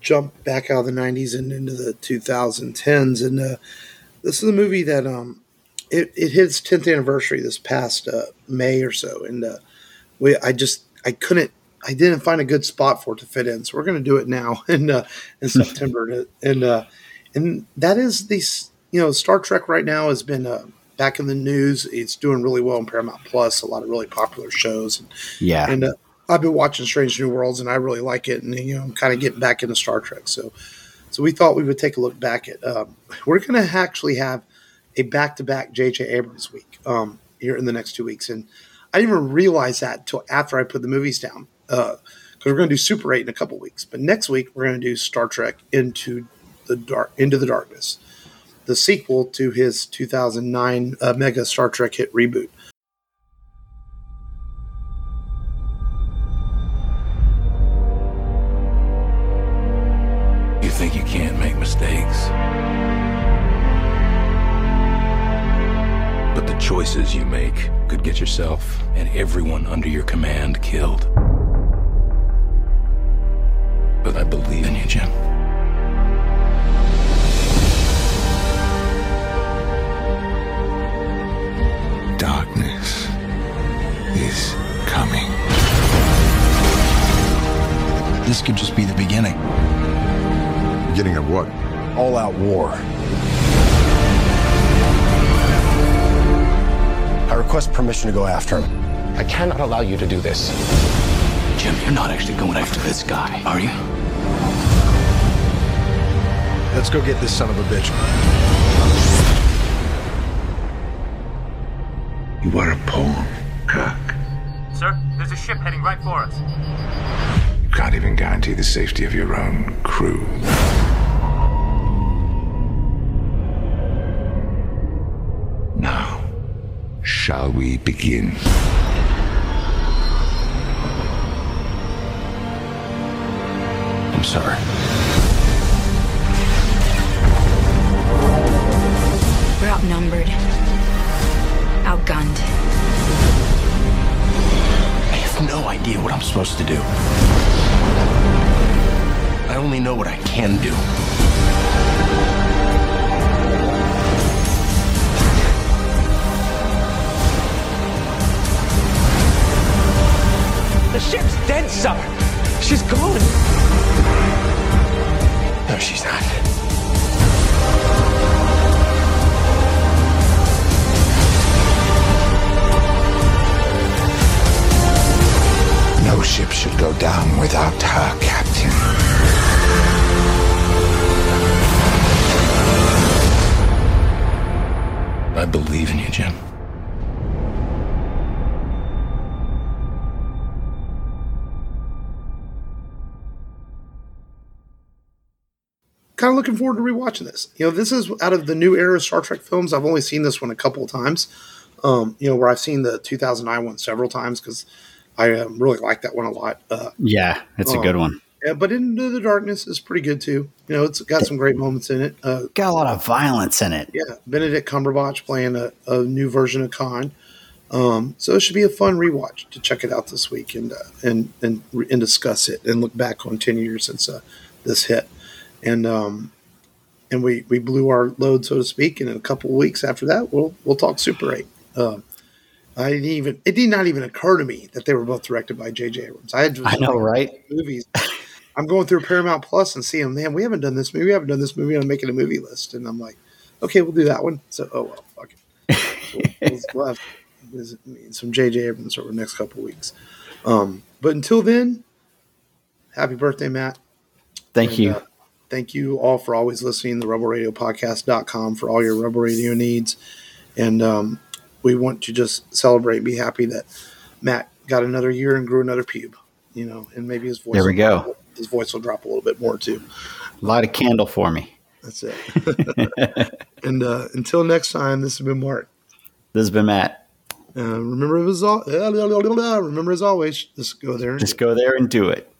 jump 0.00 0.42
back 0.44 0.70
out 0.70 0.80
of 0.80 0.86
the 0.86 0.92
90s 0.92 1.38
and 1.38 1.52
into 1.52 1.72
the 1.72 1.92
2010s, 1.94 3.24
and 3.26 3.40
uh, 3.40 3.56
this 4.22 4.42
is 4.42 4.48
a 4.48 4.52
movie 4.52 4.82
that 4.82 5.06
um, 5.06 5.42
it, 5.90 6.12
it 6.16 6.32
hit 6.32 6.44
its 6.44 6.60
10th 6.60 6.90
anniversary 6.92 7.40
this 7.40 7.58
past 7.58 8.08
uh, 8.08 8.22
May 8.48 8.82
or 8.82 8.92
so, 8.92 9.24
and 9.24 9.44
uh, 9.44 9.58
we 10.18 10.36
I 10.38 10.52
just 10.52 10.84
I 11.04 11.12
couldn't 11.12 11.50
I 11.86 11.94
didn't 11.94 12.20
find 12.20 12.40
a 12.40 12.44
good 12.44 12.64
spot 12.64 13.04
for 13.04 13.14
it 13.14 13.20
to 13.20 13.26
fit 13.26 13.46
in, 13.46 13.64
so 13.64 13.76
we're 13.76 13.84
going 13.84 14.02
to 14.02 14.02
do 14.02 14.16
it 14.16 14.28
now 14.28 14.62
in 14.68 14.90
uh, 14.90 15.06
in 15.40 15.48
September, 15.48 16.26
and 16.42 16.64
uh, 16.64 16.84
and 17.34 17.66
that 17.76 17.98
is 17.98 18.26
these 18.28 18.70
you 18.90 19.00
know 19.00 19.12
Star 19.12 19.38
Trek 19.38 19.68
right 19.68 19.84
now 19.84 20.08
has 20.08 20.22
been 20.22 20.46
uh, 20.46 20.64
back 20.96 21.18
in 21.18 21.26
the 21.26 21.34
news. 21.34 21.86
It's 21.86 22.16
doing 22.16 22.42
really 22.42 22.60
well 22.60 22.78
in 22.78 22.86
Paramount 22.86 23.24
Plus, 23.24 23.62
a 23.62 23.66
lot 23.66 23.82
of 23.82 23.88
really 23.88 24.06
popular 24.06 24.50
shows, 24.50 25.00
and, 25.00 25.08
Yeah. 25.40 25.70
and 25.70 25.84
uh, 25.84 25.92
I've 26.28 26.40
been 26.40 26.54
watching 26.54 26.86
Strange 26.86 27.20
New 27.20 27.28
Worlds, 27.28 27.60
and 27.60 27.70
I 27.70 27.74
really 27.76 28.00
like 28.00 28.26
it, 28.28 28.42
and 28.42 28.54
you 28.54 28.76
know 28.76 28.82
I'm 28.82 28.92
kind 28.92 29.12
of 29.14 29.20
getting 29.20 29.38
back 29.40 29.62
into 29.62 29.76
Star 29.76 30.00
Trek, 30.00 30.26
so 30.26 30.52
so 31.10 31.22
we 31.22 31.30
thought 31.30 31.54
we 31.56 31.62
would 31.62 31.78
take 31.78 31.96
a 31.96 32.00
look 32.00 32.18
back 32.18 32.48
at. 32.48 32.62
Um, 32.66 32.96
we're 33.26 33.38
going 33.38 33.54
to 33.64 33.70
actually 33.76 34.16
have 34.16 34.42
a 34.96 35.02
back-to-back 35.02 35.72
J.J. 35.72 36.08
Abrams 36.08 36.52
week 36.52 36.78
um, 36.86 37.18
here 37.38 37.56
in 37.56 37.64
the 37.64 37.72
next 37.72 37.94
two 37.94 38.04
weeks, 38.04 38.28
and 38.28 38.46
I 38.92 39.00
didn't 39.00 39.14
even 39.14 39.32
realize 39.32 39.80
that 39.80 40.00
until 40.00 40.24
after 40.30 40.58
I 40.58 40.64
put 40.64 40.82
the 40.82 40.88
movies 40.88 41.18
down. 41.18 41.48
Because 41.66 42.00
we're 42.44 42.54
going 42.54 42.68
to 42.68 42.74
do 42.74 42.78
Super 42.78 43.12
8 43.12 43.22
in 43.22 43.28
a 43.28 43.32
couple 43.32 43.58
weeks, 43.58 43.84
but 43.84 44.00
next 44.00 44.28
week 44.28 44.48
we're 44.54 44.64
going 44.64 44.80
to 44.80 44.86
do 44.86 44.96
Star 44.96 45.26
Trek 45.26 45.56
into 45.72 46.26
the 46.66 46.76
dark, 46.76 47.12
into 47.16 47.38
the 47.38 47.46
darkness, 47.46 47.98
the 48.66 48.76
sequel 48.76 49.24
to 49.26 49.50
his 49.50 49.86
2009 49.86 50.96
uh, 51.00 51.14
mega 51.16 51.44
Star 51.44 51.68
Trek 51.68 51.94
hit 51.94 52.12
reboot. 52.12 52.48
Yourself 68.36 68.82
and 68.94 69.08
everyone 69.16 69.66
under 69.66 69.88
your 69.88 70.02
command 70.02 70.60
killed. 70.60 71.08
But 74.04 74.14
I 74.16 74.24
believe 74.24 74.66
in 74.66 74.74
you, 74.74 74.84
Jim. 74.84 75.08
Darkness 82.18 83.06
is 84.16 84.54
coming. 84.84 85.30
This 88.26 88.42
could 88.42 88.56
just 88.56 88.76
be 88.76 88.84
the 88.84 88.94
beginning. 88.96 89.38
Beginning 90.90 91.16
of 91.16 91.30
what? 91.30 91.48
All 91.96 92.18
out 92.18 92.34
war. 92.34 92.76
I 97.36 97.40
request 97.40 97.70
permission 97.74 98.06
to 98.06 98.14
go 98.14 98.24
after 98.24 98.58
him. 98.58 99.18
I 99.18 99.24
cannot 99.24 99.60
allow 99.60 99.80
you 99.80 99.98
to 99.98 100.06
do 100.06 100.20
this. 100.20 100.48
Jim, 101.58 101.74
you're 101.82 101.90
not 101.90 102.10
actually 102.10 102.34
going 102.38 102.56
after 102.56 102.80
this 102.80 103.02
guy, 103.02 103.42
are 103.42 103.60
you? 103.60 103.68
Let's 106.74 106.88
go 106.88 107.04
get 107.04 107.20
this 107.20 107.36
son 107.36 107.50
of 107.50 107.58
a 107.58 107.62
bitch. 107.64 107.90
You 112.42 112.58
are 112.58 112.72
a 112.72 112.76
pawn, 112.86 113.28
Kirk. 113.66 114.14
Sir, 114.74 114.98
there's 115.18 115.32
a 115.32 115.36
ship 115.36 115.58
heading 115.58 115.82
right 115.82 116.02
for 116.02 116.20
us. 116.20 116.38
You 117.62 117.68
can't 117.68 117.94
even 117.94 118.16
guarantee 118.16 118.54
the 118.54 118.64
safety 118.64 119.04
of 119.04 119.14
your 119.14 119.38
own 119.38 119.76
crew. 119.82 120.26
Shall 127.26 127.50
we 127.50 127.76
begin? 127.78 128.30
I'm 134.14 134.22
sorry. 134.22 134.54
We're 139.60 139.66
outnumbered, 139.66 140.28
outgunned. 141.82 142.38
I 145.10 145.16
have 145.16 145.48
no 145.48 145.66
idea 145.66 146.00
what 146.00 146.12
I'm 146.12 146.22
supposed 146.22 146.58
to 146.58 146.64
do. 146.64 146.78
I 149.50 149.56
only 149.56 149.80
know 149.80 149.96
what 149.96 150.06
I 150.06 150.16
can 150.18 150.62
do. 150.62 151.25
The 160.96 161.02
ship's 161.02 161.36
dead, 161.46 161.70
Summer. 161.70 162.02
She's 162.62 162.80
gone. 162.80 163.20
No, 165.68 165.76
she's 165.78 166.02
not. 166.02 166.22
No 176.06 176.22
ship 176.22 176.50
should 176.50 176.78
go 176.78 176.90
down 176.94 177.40
without 177.40 177.74
her 177.82 178.18
captain. 178.18 178.70
I 185.36 185.44
believe 185.44 185.90
in 185.90 185.98
you, 185.98 186.08
Jim. 186.08 186.45
Kind 196.26 196.32
of 196.32 196.36
looking 196.36 196.56
forward 196.56 196.76
to 196.76 196.82
rewatching 196.82 197.24
this. 197.24 197.48
You 197.56 197.66
know, 197.66 197.70
this 197.70 197.92
is 197.92 198.10
out 198.20 198.32
of 198.32 198.46
the 198.46 198.54
new 198.56 198.74
era 198.76 198.96
of 198.96 199.02
Star 199.02 199.20
Trek 199.20 199.40
films. 199.42 199.72
I've 199.72 199.84
only 199.84 200.00
seen 200.00 200.22
this 200.22 200.40
one 200.42 200.50
a 200.50 200.56
couple 200.56 200.82
of 200.84 200.90
times. 200.90 201.28
Um, 201.84 202.16
you 202.18 202.28
know, 202.28 202.34
where 202.34 202.48
I've 202.48 202.58
seen 202.58 202.82
the 202.82 202.98
2009 202.98 203.64
one 203.64 203.78
several 203.78 204.08
times 204.08 204.40
because 204.40 204.66
I 205.16 205.30
um, 205.32 205.58
really 205.62 205.78
like 205.78 206.02
that 206.02 206.16
one 206.16 206.26
a 206.26 206.30
lot. 206.32 206.60
Uh, 206.70 206.90
Yeah, 206.98 207.42
it's 207.58 207.72
a 207.72 207.78
Oh. 207.78 207.82
good 207.82 207.94
one. 207.96 208.20
yeah, 208.44 208.54
but 208.54 208.72
Into 208.72 209.08
the 209.10 209.20
Darkness 209.20 209.66
is 209.68 209.78
pretty 209.78 210.00
good 210.02 210.20
too. 210.20 210.48
You 210.68 210.76
know, 210.76 210.84
it's 210.84 211.00
got 211.02 211.24
some 211.26 211.36
great 211.36 211.56
moments 211.56 211.88
in 211.90 212.00
it. 212.00 212.16
Uh, 212.24 212.44
Got 212.54 212.70
a 212.70 212.72
lot 212.72 212.86
of 212.88 213.04
violence 213.04 213.62
in 213.62 213.72
it. 213.72 213.90
yeah, 213.94 214.16
Benedict 214.26 214.68
Cumberbatch 214.68 215.24
playing 215.24 215.54
a, 215.54 215.70
a 215.86 216.02
new 216.02 216.28
version 216.28 216.62
of 216.62 216.70
Khan. 216.72 217.12
Um, 217.70 218.14
so 218.18 218.34
it 218.34 218.40
should 218.40 218.54
be 218.54 218.62
a 218.62 218.68
fun 218.68 218.96
rewatch 218.96 219.48
to 219.50 219.60
check 219.60 219.84
it 219.84 219.92
out 219.92 220.06
this 220.08 220.30
week 220.30 220.54
and 220.54 220.72
uh, 220.72 220.76
and 221.02 221.32
and 221.42 221.62
and 221.72 222.00
discuss 222.00 222.48
it 222.48 222.64
and 222.64 222.80
look 222.80 222.96
back 222.96 223.26
on 223.26 223.38
ten 223.38 223.58
years 223.58 223.84
since 223.84 224.08
uh, 224.08 224.20
this 224.64 224.84
hit, 224.84 225.08
and 225.66 225.86
um, 225.86 226.32
and 227.10 227.22
we 227.22 227.44
we 227.48 227.58
blew 227.58 227.88
our 227.90 228.14
load 228.18 228.46
so 228.46 228.56
to 228.56 228.64
speak. 228.64 229.00
And 229.00 229.10
in 229.10 229.16
a 229.16 229.20
couple 229.20 229.50
of 229.50 229.56
weeks 229.56 229.84
after 229.84 230.06
that, 230.06 230.32
we'll 230.32 230.54
we'll 230.64 230.76
talk 230.76 230.98
Super 230.98 231.34
Eight. 231.34 231.46
Um, 231.76 232.02
I 232.76 232.90
didn't 232.90 233.04
even 233.06 233.40
it 233.44 233.54
did 233.54 233.68
not 233.68 233.86
even 233.86 234.02
occur 234.02 234.38
to 234.38 234.44
me 234.44 234.68
that 234.72 234.84
they 234.86 234.94
were 234.94 235.04
both 235.04 235.22
directed 235.22 235.58
by 235.58 235.70
J.J. 235.70 236.06
Abrams. 236.06 236.32
I 236.32 236.42
had 236.42 236.54
just 236.54 236.66
I 236.74 236.76
know, 236.78 236.96
right? 236.96 237.30
movies. 237.50 237.86
I'm 238.56 238.66
going 238.66 238.86
through 238.86 239.00
Paramount 239.02 239.44
Plus 239.44 239.74
and 239.74 239.84
seeing, 239.84 240.14
man, 240.14 240.32
we 240.32 240.42
haven't 240.42 240.60
done 240.60 240.74
this 240.76 240.94
movie. 240.94 241.06
We 241.06 241.12
haven't 241.12 241.28
done 241.28 241.40
this 241.40 241.58
movie. 241.58 241.74
I'm 241.74 241.86
making 241.86 242.08
a 242.08 242.14
movie 242.14 242.38
list, 242.38 242.72
and 242.72 242.86
I'm 242.88 242.98
like, 242.98 243.16
okay, 243.62 243.82
we'll 243.82 243.92
do 243.92 244.04
that 244.04 244.24
one. 244.24 244.40
So, 244.48 244.68
oh 244.72 244.82
well, 244.84 245.04
fuck 245.14 245.32
it. 245.68 246.36
We'll, 246.40 246.60
we'll 246.74 246.86
have 246.86 247.00
visit 247.52 247.78
some 248.12 248.32
J.J. 248.32 248.60
Abrams 248.60 248.96
over 248.98 249.08
the 249.08 249.14
next 249.14 249.34
couple 249.36 249.58
of 249.60 249.64
weeks. 249.64 249.92
Um, 250.44 250.82
but 251.00 251.12
until 251.14 251.42
then, 251.42 251.84
happy 252.94 253.14
birthday, 253.14 253.48
Matt. 253.48 253.78
Thank 254.54 254.70
And, 254.70 254.78
you. 254.78 254.90
uh, 254.92 255.00
thank 255.48 255.74
you 255.74 255.98
all 255.98 256.18
for 256.18 256.34
always 256.34 256.62
listening 256.62 257.00
to 257.00 257.06
the 257.06 257.12
rebelradiopodcast.com 257.12 258.56
for 258.56 258.68
all 258.70 258.82
your 258.82 258.96
Rebel 258.96 259.20
Radio 259.20 259.54
needs. 259.54 259.96
And 260.56 260.82
um, 260.82 261.20
we 261.62 261.74
want 261.74 262.02
to 262.04 262.12
just 262.12 262.54
celebrate 262.54 262.96
and 262.98 263.04
be 263.04 263.16
happy 263.16 263.46
that 263.46 263.64
Matt 264.22 264.50
got 264.66 264.82
another 264.84 265.10
year 265.10 265.36
and 265.36 265.46
grew 265.46 265.60
another 265.60 265.84
pube, 265.84 266.14
you 266.54 266.64
know, 266.66 266.88
and 266.94 267.06
maybe 267.06 267.28
his 267.28 267.38
voice, 267.38 267.54
There 267.54 267.64
we 267.64 267.74
go. 267.74 268.02
drop- 268.02 268.22
his 268.36 268.46
voice 268.48 268.72
will 268.72 268.80
drop 268.80 269.04
a 269.04 269.08
little 269.08 269.22
bit 269.22 269.40
more 269.40 269.56
too. 269.58 269.82
Light 270.40 270.64
a 270.64 270.68
candle 270.68 271.06
for 271.06 271.30
me. 271.30 271.56
That's 271.82 272.02
it. 272.02 272.14
and 273.64 273.82
uh, 273.82 274.08
until 274.14 274.44
next 274.44 274.72
time, 274.72 275.00
this 275.00 275.18
has 275.18 275.24
been 275.24 275.40
Mark. 275.40 275.68
This 276.32 276.40
has 276.42 276.50
been 276.50 276.66
Matt. 276.66 277.06
Uh, 277.56 277.80
remember, 277.80 278.26
as 278.28 278.42
al- 278.42 278.64
remember 279.62 279.92
as 279.92 280.02
always, 280.02 280.44
just 280.56 280.82
go 280.82 280.98
there 280.98 281.12
and 281.12 281.20
Just 281.20 281.38
go 281.38 281.54
there 281.54 281.74
and 281.74 281.88
do 281.88 282.10
it. 282.10 282.30